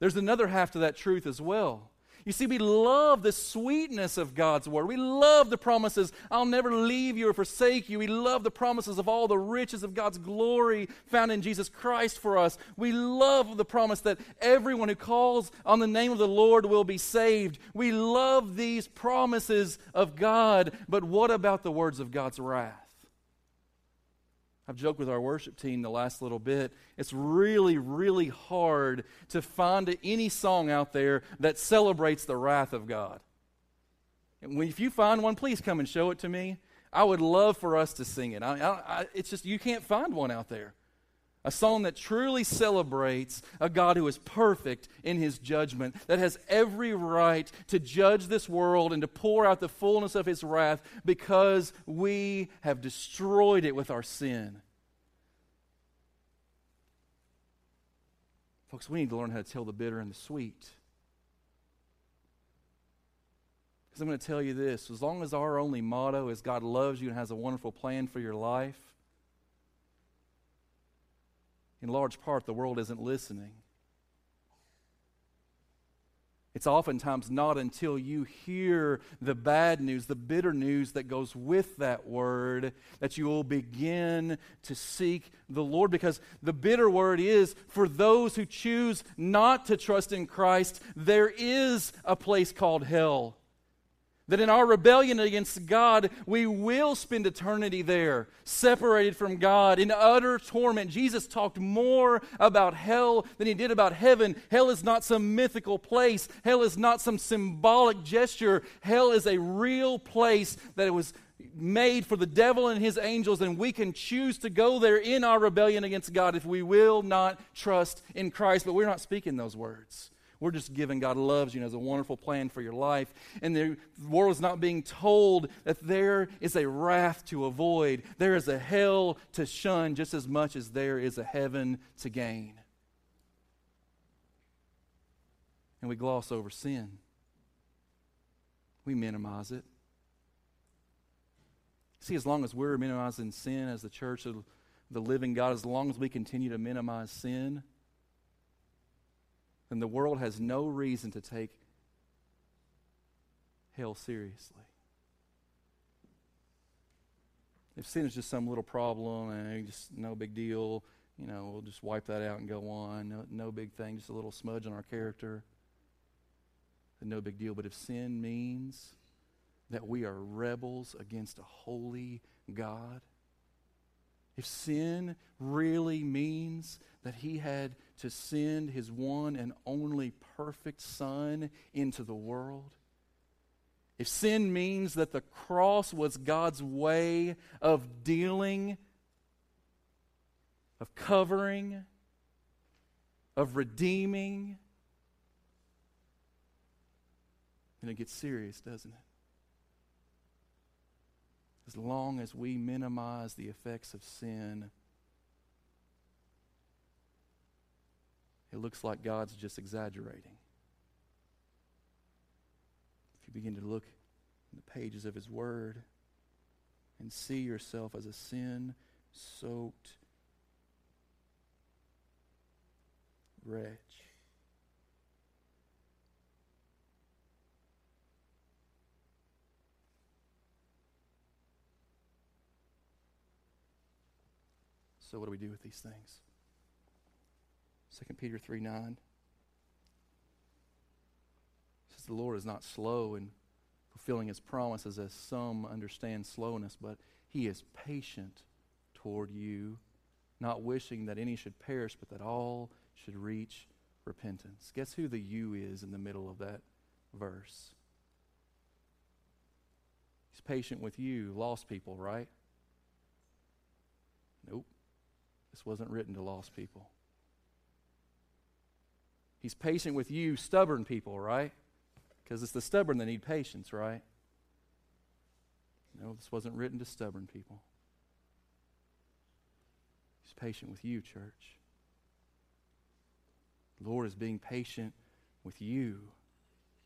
There's 0.00 0.16
another 0.16 0.48
half 0.48 0.72
to 0.72 0.78
that 0.80 0.96
truth 0.96 1.26
as 1.26 1.40
well. 1.40 1.90
You 2.28 2.34
see, 2.34 2.46
we 2.46 2.58
love 2.58 3.22
the 3.22 3.32
sweetness 3.32 4.18
of 4.18 4.34
God's 4.34 4.68
word. 4.68 4.86
We 4.86 4.98
love 4.98 5.48
the 5.48 5.56
promises, 5.56 6.12
I'll 6.30 6.44
never 6.44 6.74
leave 6.74 7.16
you 7.16 7.30
or 7.30 7.32
forsake 7.32 7.88
you. 7.88 7.98
We 7.98 8.06
love 8.06 8.44
the 8.44 8.50
promises 8.50 8.98
of 8.98 9.08
all 9.08 9.28
the 9.28 9.38
riches 9.38 9.82
of 9.82 9.94
God's 9.94 10.18
glory 10.18 10.90
found 11.06 11.32
in 11.32 11.40
Jesus 11.40 11.70
Christ 11.70 12.18
for 12.18 12.36
us. 12.36 12.58
We 12.76 12.92
love 12.92 13.56
the 13.56 13.64
promise 13.64 14.00
that 14.00 14.18
everyone 14.42 14.90
who 14.90 14.94
calls 14.94 15.50
on 15.64 15.78
the 15.78 15.86
name 15.86 16.12
of 16.12 16.18
the 16.18 16.28
Lord 16.28 16.66
will 16.66 16.84
be 16.84 16.98
saved. 16.98 17.58
We 17.72 17.92
love 17.92 18.56
these 18.56 18.88
promises 18.88 19.78
of 19.94 20.14
God, 20.14 20.72
but 20.86 21.04
what 21.04 21.30
about 21.30 21.62
the 21.62 21.72
words 21.72 21.98
of 21.98 22.10
God's 22.10 22.38
wrath? 22.38 22.87
I've 24.68 24.76
joked 24.76 24.98
with 24.98 25.08
our 25.08 25.20
worship 25.20 25.56
team 25.56 25.80
the 25.80 25.90
last 25.90 26.20
little 26.20 26.38
bit. 26.38 26.72
It's 26.98 27.14
really, 27.14 27.78
really 27.78 28.28
hard 28.28 29.04
to 29.30 29.40
find 29.40 29.96
any 30.04 30.28
song 30.28 30.70
out 30.70 30.92
there 30.92 31.22
that 31.40 31.58
celebrates 31.58 32.26
the 32.26 32.36
wrath 32.36 32.74
of 32.74 32.86
God. 32.86 33.20
And 34.42 34.62
if 34.62 34.78
you 34.78 34.90
find 34.90 35.22
one, 35.22 35.36
please 35.36 35.62
come 35.62 35.78
and 35.80 35.88
show 35.88 36.10
it 36.10 36.18
to 36.18 36.28
me. 36.28 36.58
I 36.92 37.02
would 37.04 37.20
love 37.20 37.56
for 37.56 37.76
us 37.76 37.94
to 37.94 38.04
sing 38.04 38.32
it. 38.32 38.42
I, 38.42 38.58
I, 38.60 39.06
it's 39.14 39.30
just, 39.30 39.46
you 39.46 39.58
can't 39.58 39.82
find 39.82 40.14
one 40.14 40.30
out 40.30 40.48
there. 40.50 40.74
A 41.48 41.50
song 41.50 41.84
that 41.84 41.96
truly 41.96 42.44
celebrates 42.44 43.40
a 43.58 43.70
God 43.70 43.96
who 43.96 44.06
is 44.06 44.18
perfect 44.18 44.86
in 45.02 45.16
his 45.16 45.38
judgment, 45.38 45.96
that 46.06 46.18
has 46.18 46.38
every 46.46 46.92
right 46.92 47.50
to 47.68 47.78
judge 47.78 48.26
this 48.26 48.50
world 48.50 48.92
and 48.92 49.00
to 49.00 49.08
pour 49.08 49.46
out 49.46 49.58
the 49.58 49.68
fullness 49.70 50.14
of 50.14 50.26
his 50.26 50.44
wrath 50.44 50.82
because 51.06 51.72
we 51.86 52.50
have 52.60 52.82
destroyed 52.82 53.64
it 53.64 53.74
with 53.74 53.90
our 53.90 54.02
sin. 54.02 54.60
Folks, 58.70 58.90
we 58.90 59.00
need 59.00 59.08
to 59.08 59.16
learn 59.16 59.30
how 59.30 59.38
to 59.38 59.42
tell 59.42 59.64
the 59.64 59.72
bitter 59.72 60.00
and 60.00 60.10
the 60.10 60.14
sweet. 60.14 60.68
Because 63.88 64.02
I'm 64.02 64.06
going 64.06 64.18
to 64.18 64.26
tell 64.26 64.42
you 64.42 64.52
this 64.52 64.90
as 64.90 65.00
long 65.00 65.22
as 65.22 65.32
our 65.32 65.58
only 65.58 65.80
motto 65.80 66.28
is 66.28 66.42
God 66.42 66.62
loves 66.62 67.00
you 67.00 67.08
and 67.08 67.16
has 67.16 67.30
a 67.30 67.34
wonderful 67.34 67.72
plan 67.72 68.06
for 68.06 68.20
your 68.20 68.34
life, 68.34 68.78
in 71.82 71.88
large 71.88 72.20
part, 72.20 72.46
the 72.46 72.52
world 72.52 72.78
isn't 72.78 73.00
listening. 73.00 73.52
It's 76.54 76.66
oftentimes 76.66 77.30
not 77.30 77.56
until 77.56 77.96
you 77.96 78.24
hear 78.24 79.00
the 79.20 79.36
bad 79.36 79.80
news, 79.80 80.06
the 80.06 80.16
bitter 80.16 80.52
news 80.52 80.90
that 80.92 81.04
goes 81.04 81.36
with 81.36 81.76
that 81.76 82.08
word, 82.08 82.72
that 82.98 83.16
you 83.16 83.26
will 83.26 83.44
begin 83.44 84.38
to 84.62 84.74
seek 84.74 85.30
the 85.48 85.62
Lord. 85.62 85.92
Because 85.92 86.20
the 86.42 86.52
bitter 86.52 86.90
word 86.90 87.20
is 87.20 87.54
for 87.68 87.88
those 87.88 88.34
who 88.34 88.44
choose 88.44 89.04
not 89.16 89.66
to 89.66 89.76
trust 89.76 90.10
in 90.10 90.26
Christ, 90.26 90.82
there 90.96 91.28
is 91.28 91.92
a 92.04 92.16
place 92.16 92.50
called 92.50 92.82
hell. 92.82 93.36
That 94.28 94.40
in 94.40 94.50
our 94.50 94.66
rebellion 94.66 95.18
against 95.20 95.64
God, 95.64 96.10
we 96.26 96.46
will 96.46 96.94
spend 96.94 97.26
eternity 97.26 97.80
there, 97.80 98.28
separated 98.44 99.16
from 99.16 99.38
God, 99.38 99.78
in 99.78 99.90
utter 99.90 100.38
torment. 100.38 100.90
Jesus 100.90 101.26
talked 101.26 101.58
more 101.58 102.20
about 102.38 102.74
hell 102.74 103.26
than 103.38 103.46
he 103.46 103.54
did 103.54 103.70
about 103.70 103.94
heaven. 103.94 104.36
Hell 104.50 104.68
is 104.68 104.84
not 104.84 105.02
some 105.02 105.34
mythical 105.34 105.78
place, 105.78 106.28
hell 106.44 106.62
is 106.62 106.76
not 106.76 107.00
some 107.00 107.16
symbolic 107.16 108.02
gesture. 108.04 108.62
Hell 108.80 109.12
is 109.12 109.26
a 109.26 109.38
real 109.38 109.98
place 109.98 110.58
that 110.76 110.92
was 110.92 111.14
made 111.54 112.06
for 112.06 112.16
the 112.16 112.26
devil 112.26 112.68
and 112.68 112.80
his 112.80 112.98
angels, 112.98 113.40
and 113.40 113.58
we 113.58 113.72
can 113.72 113.92
choose 113.92 114.38
to 114.38 114.50
go 114.50 114.78
there 114.78 114.96
in 114.96 115.24
our 115.24 115.38
rebellion 115.38 115.84
against 115.84 116.12
God 116.12 116.36
if 116.36 116.44
we 116.44 116.62
will 116.62 117.02
not 117.02 117.40
trust 117.54 118.02
in 118.14 118.30
Christ. 118.30 118.66
But 118.66 118.74
we're 118.74 118.86
not 118.86 119.00
speaking 119.00 119.36
those 119.36 119.56
words. 119.56 120.10
We're 120.40 120.52
just 120.52 120.72
giving 120.72 121.00
God 121.00 121.16
loves 121.16 121.52
you 121.52 121.58
and 121.58 121.64
has 121.64 121.74
a 121.74 121.78
wonderful 121.78 122.16
plan 122.16 122.48
for 122.48 122.62
your 122.62 122.72
life. 122.72 123.12
And 123.42 123.56
the 123.56 123.76
world 124.08 124.30
is 124.32 124.40
not 124.40 124.60
being 124.60 124.82
told 124.82 125.48
that 125.64 125.82
there 125.82 126.28
is 126.40 126.54
a 126.54 126.68
wrath 126.68 127.24
to 127.26 127.46
avoid, 127.46 128.04
there 128.18 128.36
is 128.36 128.46
a 128.46 128.58
hell 128.58 129.18
to 129.32 129.46
shun 129.46 129.96
just 129.96 130.14
as 130.14 130.28
much 130.28 130.54
as 130.54 130.70
there 130.70 130.98
is 130.98 131.18
a 131.18 131.24
heaven 131.24 131.78
to 132.02 132.08
gain. 132.08 132.54
And 135.80 135.88
we 135.88 135.96
gloss 135.96 136.30
over 136.30 136.50
sin, 136.50 136.98
we 138.84 138.94
minimize 138.94 139.50
it. 139.50 139.64
See, 142.00 142.14
as 142.14 142.24
long 142.24 142.44
as 142.44 142.54
we're 142.54 142.78
minimizing 142.78 143.32
sin 143.32 143.68
as 143.68 143.82
the 143.82 143.88
church 143.88 144.24
of 144.24 144.44
the 144.90 145.00
living 145.00 145.34
God, 145.34 145.52
as 145.52 145.66
long 145.66 145.90
as 145.90 145.98
we 145.98 146.08
continue 146.08 146.50
to 146.50 146.58
minimize 146.58 147.10
sin, 147.10 147.64
then 149.70 149.80
the 149.80 149.86
world 149.86 150.18
has 150.18 150.40
no 150.40 150.66
reason 150.66 151.10
to 151.12 151.20
take 151.20 151.50
hell 153.76 153.94
seriously. 153.94 154.62
If 157.76 157.86
sin 157.86 158.06
is 158.06 158.14
just 158.14 158.28
some 158.28 158.48
little 158.48 158.64
problem 158.64 159.30
and 159.30 159.66
just 159.66 159.96
no 159.96 160.16
big 160.16 160.34
deal, 160.34 160.82
you 161.18 161.26
know, 161.26 161.50
we'll 161.52 161.62
just 161.62 161.82
wipe 161.82 162.06
that 162.06 162.22
out 162.22 162.40
and 162.40 162.48
go 162.48 162.68
on. 162.68 163.08
No, 163.08 163.24
no 163.30 163.52
big 163.52 163.72
thing, 163.72 163.98
just 163.98 164.08
a 164.08 164.12
little 164.12 164.32
smudge 164.32 164.66
on 164.66 164.72
our 164.72 164.82
character. 164.82 165.44
No 167.00 167.20
big 167.20 167.38
deal. 167.38 167.54
But 167.54 167.66
if 167.66 167.74
sin 167.74 168.20
means 168.20 168.94
that 169.70 169.86
we 169.86 170.04
are 170.04 170.20
rebels 170.20 170.96
against 170.98 171.38
a 171.38 171.42
holy 171.42 172.22
God, 172.52 173.00
if 174.38 174.46
sin 174.46 175.16
really 175.40 176.04
means 176.04 176.78
that 177.02 177.16
he 177.16 177.38
had 177.38 177.74
to 177.98 178.08
send 178.08 178.70
his 178.70 178.90
one 178.90 179.34
and 179.34 179.52
only 179.66 180.12
perfect 180.36 180.80
Son 180.80 181.50
into 181.74 182.04
the 182.04 182.14
world, 182.14 182.70
if 183.98 184.06
sin 184.06 184.52
means 184.52 184.94
that 184.94 185.10
the 185.10 185.22
cross 185.22 185.92
was 185.92 186.16
God's 186.16 186.62
way 186.62 187.34
of 187.60 188.04
dealing, 188.04 188.78
of 190.80 190.94
covering, 190.94 191.84
of 193.36 193.56
redeeming, 193.56 194.58
then 197.82 197.90
it 197.90 197.94
gets 197.94 198.12
serious, 198.12 198.60
doesn't 198.60 198.92
it? 198.92 199.07
As 201.68 201.76
long 201.76 202.18
as 202.18 202.34
we 202.34 202.56
minimize 202.56 203.34
the 203.34 203.48
effects 203.48 203.92
of 203.92 204.02
sin, 204.02 204.70
it 208.50 208.56
looks 208.56 208.82
like 208.82 209.02
God's 209.02 209.34
just 209.34 209.58
exaggerating. 209.58 210.32
If 213.20 213.28
you 213.28 213.34
begin 213.34 213.54
to 213.56 213.60
look 213.60 213.84
in 214.50 214.58
the 214.64 214.72
pages 214.72 215.04
of 215.04 215.14
His 215.14 215.28
Word 215.28 215.82
and 216.98 217.12
see 217.12 217.40
yourself 217.40 217.94
as 217.94 218.06
a 218.06 218.14
sin 218.14 218.74
soaked 219.12 219.90
wretch. 223.44 224.07
So, 235.10 235.18
what 235.18 235.26
do 235.26 235.30
we 235.30 235.38
do 235.38 235.50
with 235.50 235.62
these 235.62 235.80
things? 235.80 236.20
2 238.06 238.14
Peter 238.14 238.38
3 238.38 238.60
9 238.60 238.98
says, 241.94 242.04
The 242.04 242.14
Lord 242.14 242.36
is 242.36 242.44
not 242.44 242.62
slow 242.62 243.14
in 243.14 243.30
fulfilling 243.90 244.28
his 244.28 244.40
promises, 244.40 244.98
as 244.98 245.12
some 245.12 245.64
understand 245.64 246.26
slowness, 246.26 246.76
but 246.80 246.98
he 247.26 247.46
is 247.46 247.64
patient 247.86 248.42
toward 248.94 249.30
you, 249.30 249.78
not 250.40 250.62
wishing 250.62 251.06
that 251.06 251.18
any 251.18 251.36
should 251.36 251.58
perish, 251.58 251.96
but 251.98 252.10
that 252.10 252.24
all 252.24 252.70
should 252.94 253.16
reach 253.16 253.66
repentance. 254.04 254.72
Guess 254.74 254.92
who 254.94 255.08
the 255.08 255.18
you 255.18 255.54
is 255.54 255.82
in 255.82 255.90
the 255.90 255.98
middle 255.98 256.28
of 256.28 256.38
that 256.38 256.60
verse? 257.18 257.70
He's 260.32 260.42
patient 260.42 260.82
with 260.82 260.98
you, 260.98 261.32
lost 261.34 261.66
people, 261.66 261.96
right? 261.96 262.28
This 265.58 265.66
wasn't 265.66 265.90
written 265.90 266.14
to 266.14 266.22
lost 266.22 266.54
people. 266.54 266.88
He's 269.40 269.54
patient 269.54 269.96
with 269.96 270.08
you, 270.08 270.36
stubborn 270.36 270.84
people, 270.84 271.18
right? 271.18 271.50
Because 272.22 272.44
it's 272.44 272.52
the 272.52 272.60
stubborn 272.60 272.98
that 272.98 273.06
need 273.06 273.22
patience, 273.22 273.72
right? 273.72 274.02
No, 276.00 276.12
this 276.12 276.30
wasn't 276.30 276.54
written 276.54 276.78
to 276.78 276.84
stubborn 276.84 277.28
people. 277.32 277.60
He's 280.22 280.32
patient 280.34 280.70
with 280.70 280.84
you, 280.84 281.00
church. 281.00 281.56
The 283.80 283.90
Lord 283.90 284.06
is 284.06 284.14
being 284.14 284.38
patient 284.38 284.92
with 285.42 285.60
you. 285.60 286.02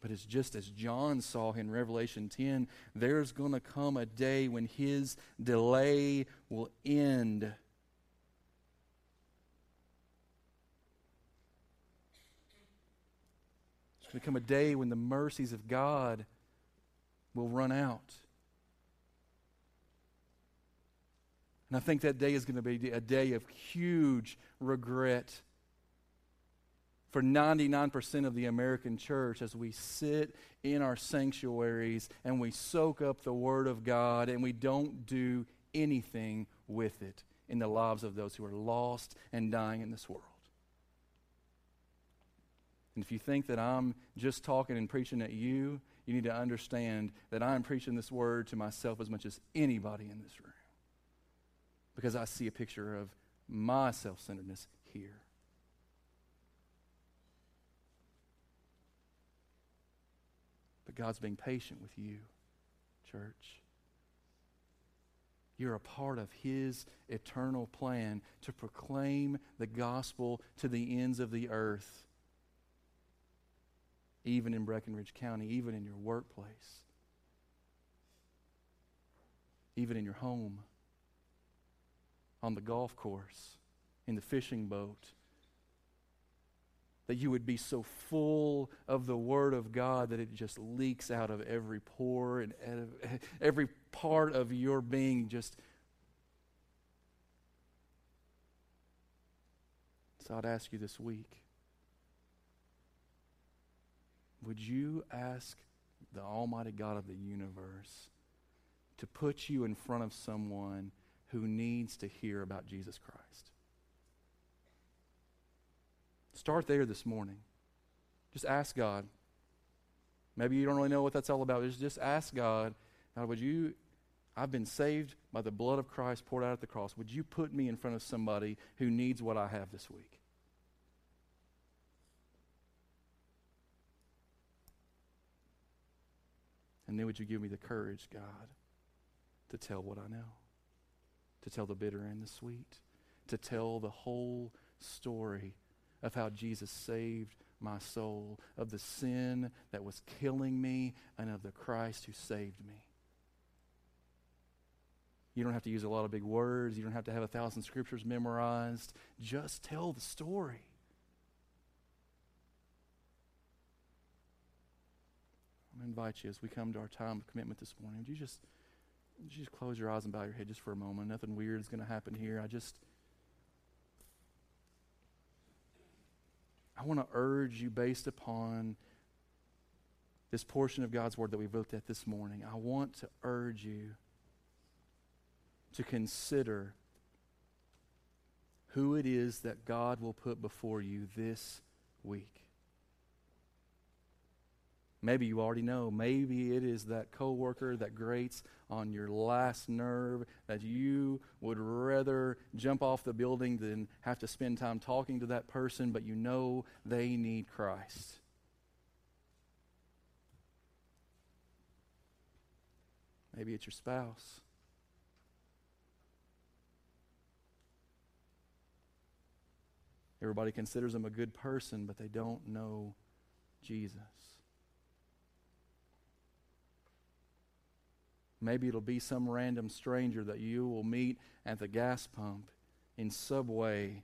But 0.00 0.10
it's 0.10 0.24
just 0.24 0.54
as 0.54 0.70
John 0.70 1.20
saw 1.20 1.52
in 1.52 1.70
Revelation 1.70 2.30
10, 2.30 2.68
there's 2.94 3.32
going 3.32 3.52
to 3.52 3.60
come 3.60 3.98
a 3.98 4.06
day 4.06 4.48
when 4.48 4.64
his 4.64 5.18
delay 5.42 6.24
will 6.48 6.70
end. 6.86 7.52
Going 14.12 14.20
to 14.20 14.24
come 14.24 14.36
a 14.36 14.40
day 14.40 14.74
when 14.74 14.88
the 14.88 14.96
mercies 14.96 15.52
of 15.52 15.66
God 15.66 16.26
will 17.34 17.48
run 17.48 17.72
out. 17.72 18.14
And 21.70 21.76
I 21.76 21.80
think 21.80 22.02
that 22.02 22.18
day 22.18 22.34
is 22.34 22.44
going 22.44 22.56
to 22.56 22.62
be 22.62 22.90
a 22.90 23.00
day 23.00 23.32
of 23.32 23.48
huge 23.48 24.38
regret 24.60 25.40
for 27.10 27.22
99% 27.22 28.26
of 28.26 28.34
the 28.34 28.46
American 28.46 28.96
church 28.96 29.40
as 29.40 29.54
we 29.54 29.72
sit 29.72 30.34
in 30.62 30.82
our 30.82 30.96
sanctuaries 30.96 32.08
and 32.24 32.40
we 32.40 32.50
soak 32.50 33.00
up 33.00 33.22
the 33.22 33.32
Word 33.32 33.66
of 33.66 33.84
God 33.84 34.28
and 34.28 34.42
we 34.42 34.52
don't 34.52 35.06
do 35.06 35.46
anything 35.74 36.46
with 36.68 37.02
it 37.02 37.24
in 37.48 37.58
the 37.58 37.68
lives 37.68 38.02
of 38.02 38.14
those 38.14 38.34
who 38.34 38.44
are 38.44 38.52
lost 38.52 39.14
and 39.32 39.50
dying 39.52 39.80
in 39.80 39.90
this 39.90 40.08
world. 40.08 40.31
And 42.94 43.02
if 43.02 43.10
you 43.10 43.18
think 43.18 43.46
that 43.46 43.58
I'm 43.58 43.94
just 44.16 44.44
talking 44.44 44.76
and 44.76 44.88
preaching 44.88 45.22
at 45.22 45.32
you, 45.32 45.80
you 46.04 46.14
need 46.14 46.24
to 46.24 46.34
understand 46.34 47.12
that 47.30 47.42
I'm 47.42 47.62
preaching 47.62 47.94
this 47.94 48.12
word 48.12 48.48
to 48.48 48.56
myself 48.56 49.00
as 49.00 49.08
much 49.08 49.24
as 49.24 49.40
anybody 49.54 50.04
in 50.10 50.20
this 50.22 50.40
room. 50.40 50.52
Because 51.94 52.16
I 52.16 52.24
see 52.24 52.46
a 52.46 52.52
picture 52.52 52.96
of 52.96 53.08
my 53.48 53.90
self 53.90 54.20
centeredness 54.20 54.66
here. 54.92 55.20
But 60.84 60.94
God's 60.94 61.18
being 61.18 61.36
patient 61.36 61.80
with 61.80 61.92
you, 61.96 62.16
church. 63.10 63.60
You're 65.56 65.74
a 65.74 65.80
part 65.80 66.18
of 66.18 66.28
His 66.32 66.86
eternal 67.08 67.68
plan 67.68 68.20
to 68.42 68.52
proclaim 68.52 69.38
the 69.58 69.66
gospel 69.66 70.40
to 70.58 70.68
the 70.68 70.98
ends 70.98 71.20
of 71.20 71.30
the 71.30 71.48
earth 71.48 72.04
even 74.24 74.54
in 74.54 74.64
Breckinridge 74.64 75.14
County, 75.14 75.46
even 75.48 75.74
in 75.74 75.84
your 75.84 75.96
workplace, 75.96 76.84
even 79.76 79.96
in 79.96 80.04
your 80.04 80.14
home, 80.14 80.60
on 82.42 82.54
the 82.54 82.60
golf 82.60 82.94
course, 82.94 83.58
in 84.06 84.14
the 84.14 84.20
fishing 84.20 84.66
boat. 84.66 85.12
That 87.08 87.16
you 87.16 87.30
would 87.30 87.44
be 87.44 87.56
so 87.56 87.82
full 87.82 88.70
of 88.86 89.06
the 89.06 89.16
Word 89.16 89.54
of 89.54 89.72
God 89.72 90.10
that 90.10 90.20
it 90.20 90.34
just 90.34 90.58
leaks 90.58 91.10
out 91.10 91.30
of 91.30 91.42
every 91.42 91.80
pore 91.80 92.40
and 92.40 92.54
every 93.40 93.68
part 93.90 94.34
of 94.34 94.52
your 94.52 94.80
being 94.80 95.28
just. 95.28 95.56
So 100.26 100.36
I'd 100.36 100.46
ask 100.46 100.72
you 100.72 100.78
this 100.78 100.98
week 101.00 101.41
would 104.44 104.58
you 104.58 105.04
ask 105.12 105.58
the 106.12 106.20
Almighty 106.20 106.72
God 106.72 106.96
of 106.96 107.06
the 107.06 107.14
universe 107.14 108.08
to 108.98 109.06
put 109.06 109.48
you 109.48 109.64
in 109.64 109.74
front 109.74 110.02
of 110.02 110.12
someone 110.12 110.92
who 111.28 111.46
needs 111.46 111.96
to 111.98 112.06
hear 112.06 112.42
about 112.42 112.66
Jesus 112.66 112.98
Christ? 112.98 113.50
Start 116.34 116.66
there 116.66 116.84
this 116.84 117.06
morning. 117.06 117.36
Just 118.32 118.44
ask 118.44 118.74
God. 118.74 119.06
Maybe 120.36 120.56
you 120.56 120.64
don't 120.64 120.76
really 120.76 120.88
know 120.88 121.02
what 121.02 121.12
that's 121.12 121.28
all 121.30 121.42
about. 121.42 121.62
Just, 121.62 121.80
just 121.80 121.98
ask 121.98 122.34
God, 122.34 122.74
God, 123.14 123.28
would 123.28 123.38
you, 123.38 123.74
I've 124.36 124.50
been 124.50 124.64
saved 124.64 125.14
by 125.32 125.42
the 125.42 125.50
blood 125.50 125.78
of 125.78 125.88
Christ 125.88 126.24
poured 126.24 126.42
out 126.42 126.52
at 126.52 126.60
the 126.60 126.66
cross. 126.66 126.96
Would 126.96 127.10
you 127.10 127.22
put 127.22 127.52
me 127.52 127.68
in 127.68 127.76
front 127.76 127.94
of 127.94 128.02
somebody 128.02 128.56
who 128.76 128.90
needs 128.90 129.22
what 129.22 129.36
I 129.36 129.48
have 129.48 129.70
this 129.70 129.90
week? 129.90 130.21
And 136.92 136.98
then 136.98 137.06
would 137.06 137.18
you 137.18 137.24
give 137.24 137.40
me 137.40 137.48
the 137.48 137.56
courage, 137.56 138.06
God, 138.12 138.50
to 139.48 139.56
tell 139.56 139.80
what 139.80 139.96
I 139.96 140.08
know, 140.10 140.28
to 141.40 141.48
tell 141.48 141.64
the 141.64 141.74
bitter 141.74 142.02
and 142.02 142.22
the 142.22 142.26
sweet, 142.26 142.80
to 143.28 143.38
tell 143.38 143.80
the 143.80 143.88
whole 143.88 144.52
story 144.78 145.54
of 146.02 146.14
how 146.14 146.28
Jesus 146.28 146.70
saved 146.70 147.34
my 147.60 147.78
soul, 147.78 148.38
of 148.58 148.70
the 148.70 148.78
sin 148.78 149.50
that 149.70 149.82
was 149.82 150.02
killing 150.20 150.60
me, 150.60 150.92
and 151.16 151.30
of 151.30 151.42
the 151.42 151.50
Christ 151.50 152.04
who 152.04 152.12
saved 152.12 152.60
me. 152.62 152.84
You 155.34 155.44
don't 155.44 155.54
have 155.54 155.62
to 155.62 155.70
use 155.70 155.84
a 155.84 155.88
lot 155.88 156.04
of 156.04 156.10
big 156.10 156.24
words. 156.24 156.76
You 156.76 156.84
don't 156.84 156.92
have 156.92 157.04
to 157.04 157.12
have 157.12 157.22
a 157.22 157.26
thousand 157.26 157.62
scriptures 157.62 158.04
memorized. 158.04 158.92
Just 159.18 159.62
tell 159.62 159.94
the 159.94 160.02
story. 160.02 160.66
I 165.80 165.84
invite 165.84 166.22
you 166.22 166.30
as 166.30 166.42
we 166.42 166.48
come 166.48 166.72
to 166.72 166.78
our 166.78 166.88
time 166.88 167.18
of 167.18 167.26
commitment 167.26 167.58
this 167.58 167.74
morning, 167.80 167.98
would 167.98 168.08
you 168.08 168.16
just, 168.16 168.40
would 169.22 169.32
you 169.32 169.38
just 169.38 169.52
close 169.52 169.78
your 169.78 169.90
eyes 169.90 170.04
and 170.04 170.12
bow 170.12 170.22
your 170.22 170.32
head 170.32 170.48
just 170.48 170.60
for 170.60 170.72
a 170.72 170.76
moment? 170.76 171.08
Nothing 171.08 171.34
weird 171.34 171.60
is 171.60 171.68
going 171.68 171.80
to 171.80 171.86
happen 171.86 172.14
here. 172.14 172.40
I 172.42 172.46
just, 172.46 172.78
I 176.78 176.84
want 176.84 177.00
to 177.00 177.06
urge 177.14 177.60
you 177.60 177.70
based 177.70 178.06
upon 178.06 178.76
this 180.30 180.44
portion 180.44 180.82
of 180.82 180.90
God's 180.90 181.16
Word 181.16 181.30
that 181.30 181.38
we've 181.38 181.54
looked 181.54 181.74
at 181.74 181.86
this 181.86 182.06
morning. 182.06 182.42
I 182.50 182.56
want 182.56 182.94
to 183.00 183.08
urge 183.22 183.64
you 183.64 183.90
to 185.74 185.82
consider 185.82 186.74
who 188.68 188.94
it 188.94 189.06
is 189.06 189.40
that 189.40 189.64
God 189.64 190.00
will 190.00 190.14
put 190.14 190.40
before 190.40 190.80
you 190.80 191.06
this 191.14 191.60
week. 192.02 192.41
Maybe 195.04 195.26
you 195.26 195.40
already 195.40 195.62
know. 195.62 195.90
Maybe 195.90 196.54
it 196.54 196.62
is 196.62 196.84
that 196.84 197.10
coworker 197.10 197.76
that 197.76 197.94
grates 197.94 198.44
on 198.70 198.92
your 198.92 199.08
last 199.08 199.68
nerve 199.68 200.24
that 200.46 200.62
you 200.62 201.20
would 201.40 201.58
rather 201.58 202.38
jump 202.54 202.82
off 202.82 203.02
the 203.02 203.12
building 203.12 203.58
than 203.58 203.88
have 204.02 204.20
to 204.20 204.28
spend 204.28 204.58
time 204.58 204.78
talking 204.78 205.18
to 205.18 205.26
that 205.26 205.48
person, 205.48 205.90
but 205.90 206.04
you 206.04 206.14
know 206.14 206.64
they 206.86 207.16
need 207.16 207.48
Christ. 207.48 208.18
Maybe 213.36 213.54
it's 213.54 213.66
your 213.66 213.72
spouse. 213.72 214.40
Everybody 220.20 220.52
considers 220.52 220.92
them 220.92 221.04
a 221.04 221.10
good 221.10 221.34
person, 221.34 221.86
but 221.86 221.98
they 221.98 222.06
don't 222.06 222.46
know 222.46 222.94
Jesus. 223.64 224.31
Maybe 228.42 228.66
it'll 228.66 228.80
be 228.80 228.98
some 228.98 229.30
random 229.30 229.68
stranger 229.68 230.24
that 230.24 230.40
you 230.40 230.66
will 230.66 230.82
meet 230.82 231.16
at 231.46 231.60
the 231.60 231.68
gas 231.68 232.08
pump, 232.08 232.50
in 232.98 233.08
Subway, 233.10 234.02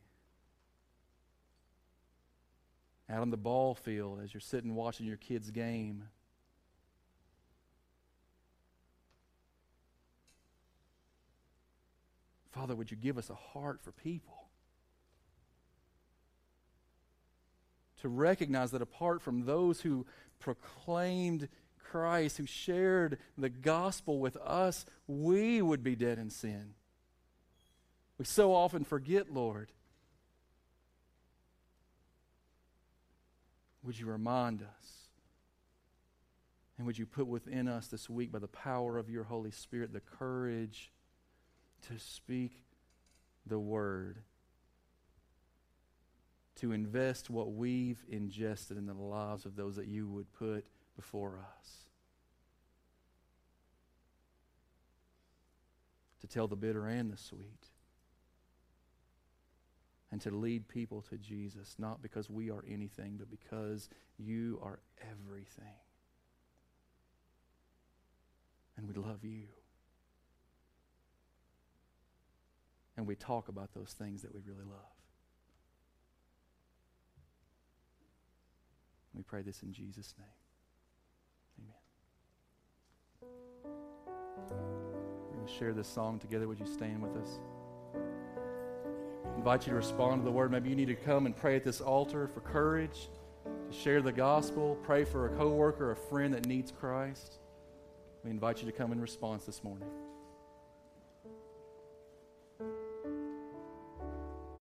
out 3.11 3.21
on 3.21 3.31
the 3.31 3.37
ball 3.37 3.75
field 3.75 4.21
as 4.23 4.33
you're 4.33 4.41
sitting 4.41 4.75
watching 4.75 5.07
your 5.07 5.17
kid's 5.17 5.51
game. 5.51 6.05
Father, 12.53 12.77
would 12.77 12.91
you 12.91 12.97
give 12.97 13.19
us 13.19 13.31
a 13.31 13.35
heart 13.35 13.81
for 13.83 13.93
people? 13.93 14.49
To 18.03 18.09
recognize 18.09 18.71
that 18.71 18.83
apart 18.83 19.21
from 19.21 19.45
those 19.47 19.81
who 19.81 20.07
proclaimed 20.39 21.49
Christ, 21.91 22.37
who 22.37 22.47
shared 22.47 23.19
the 23.37 23.49
gospel 23.49 24.19
with 24.19 24.37
us, 24.37 24.85
we 25.07 25.63
would 25.63 25.83
be 25.83 25.97
dead 25.97 26.19
in 26.19 26.31
sin. 26.31 26.75
We 28.19 28.25
so 28.25 28.53
often 28.53 28.85
forget, 28.85 29.33
Lord. 29.33 29.71
Would 33.83 33.99
you 33.99 34.07
remind 34.07 34.63
us? 34.63 34.93
And 36.77 36.87
would 36.87 36.99
you 36.99 37.07
put 37.07 37.27
within 37.27 37.69
us 37.69 37.89
this 37.89 38.09
week, 38.09 38.31
by 38.31 38.39
the 38.39 38.49
power 38.49 38.99
of 38.99 39.09
your 39.09 39.25
Holy 39.25 39.51
Spirit, 39.51 39.93
the 39.93 40.01
courage 40.01 40.93
to 41.89 41.99
speak 41.99 42.53
the 43.47 43.59
word, 43.59 44.19
to 46.57 46.73
invest 46.73 47.31
what 47.31 47.53
we've 47.53 48.05
ingested 48.09 48.77
in 48.77 48.87
the 48.87 48.95
lives 48.95 49.47
of 49.47 49.57
those 49.57 49.77
that 49.77 49.87
you 49.87 50.09
would 50.09 50.33
put 50.33 50.67
before 50.99 51.39
us. 51.39 51.69
To 56.23 56.27
tell 56.27 56.49
the 56.49 56.57
bitter 56.57 56.89
and 56.89 57.13
the 57.13 57.17
sweet. 57.17 57.69
And 60.11 60.21
to 60.23 60.31
lead 60.31 60.67
people 60.67 61.03
to 61.11 61.17
Jesus, 61.17 61.77
not 61.79 62.03
because 62.03 62.29
we 62.29 62.51
are 62.51 62.65
anything, 62.69 63.15
but 63.17 63.31
because 63.31 63.89
you 64.19 64.59
are 64.61 64.81
everything. 65.01 65.79
And 68.77 68.89
we 68.89 68.95
love 68.95 69.25
you. 69.25 69.45
And 72.97 73.07
we 73.07 73.15
talk 73.15 73.49
about 73.49 73.73
those 73.73 73.95
things 73.97 74.23
that 74.23 74.35
we 74.35 74.41
really 74.45 74.65
love. 74.69 74.99
We 79.15 79.23
pray 79.23 79.43
this 79.43 79.63
in 79.63 79.73
Jesus' 79.73 80.15
name. 80.19 80.38
We're 84.47 85.35
going 85.35 85.47
to 85.47 85.53
share 85.53 85.73
this 85.73 85.89
song 85.89 86.19
together. 86.19 86.49
Would 86.49 86.61
you 86.61 86.67
stand 86.67 87.03
with 87.03 87.17
us? 87.17 87.39
I 87.95 89.37
invite 89.37 89.67
you 89.67 89.71
to 89.73 89.77
respond 89.77 90.23
to 90.23 90.25
the 90.25 90.31
word. 90.31 90.51
Maybe 90.51 90.71
you 90.71 90.77
need 90.77 90.89
to 90.89 90.95
come 90.95 91.27
and 91.27 91.37
pray 91.37 91.57
at 91.57 91.65
this 91.65 91.81
altar 91.81 92.29
for 92.29 92.41
courage 92.41 93.09
to 93.45 93.77
share 93.77 94.03
the 94.03 94.13
gospel. 94.13 94.77
Pray 94.83 95.05
for 95.05 95.27
a 95.27 95.37
coworker, 95.37 95.91
a 95.91 95.97
friend 95.97 96.35
that 96.35 96.47
needs 96.47 96.73
Christ. 96.73 97.35
We 98.25 98.31
invite 98.31 98.61
you 98.61 98.67
to 98.67 98.77
come 98.77 98.93
in 98.93 99.01
response 99.01 99.45
this 99.45 99.63
morning. 99.63 99.89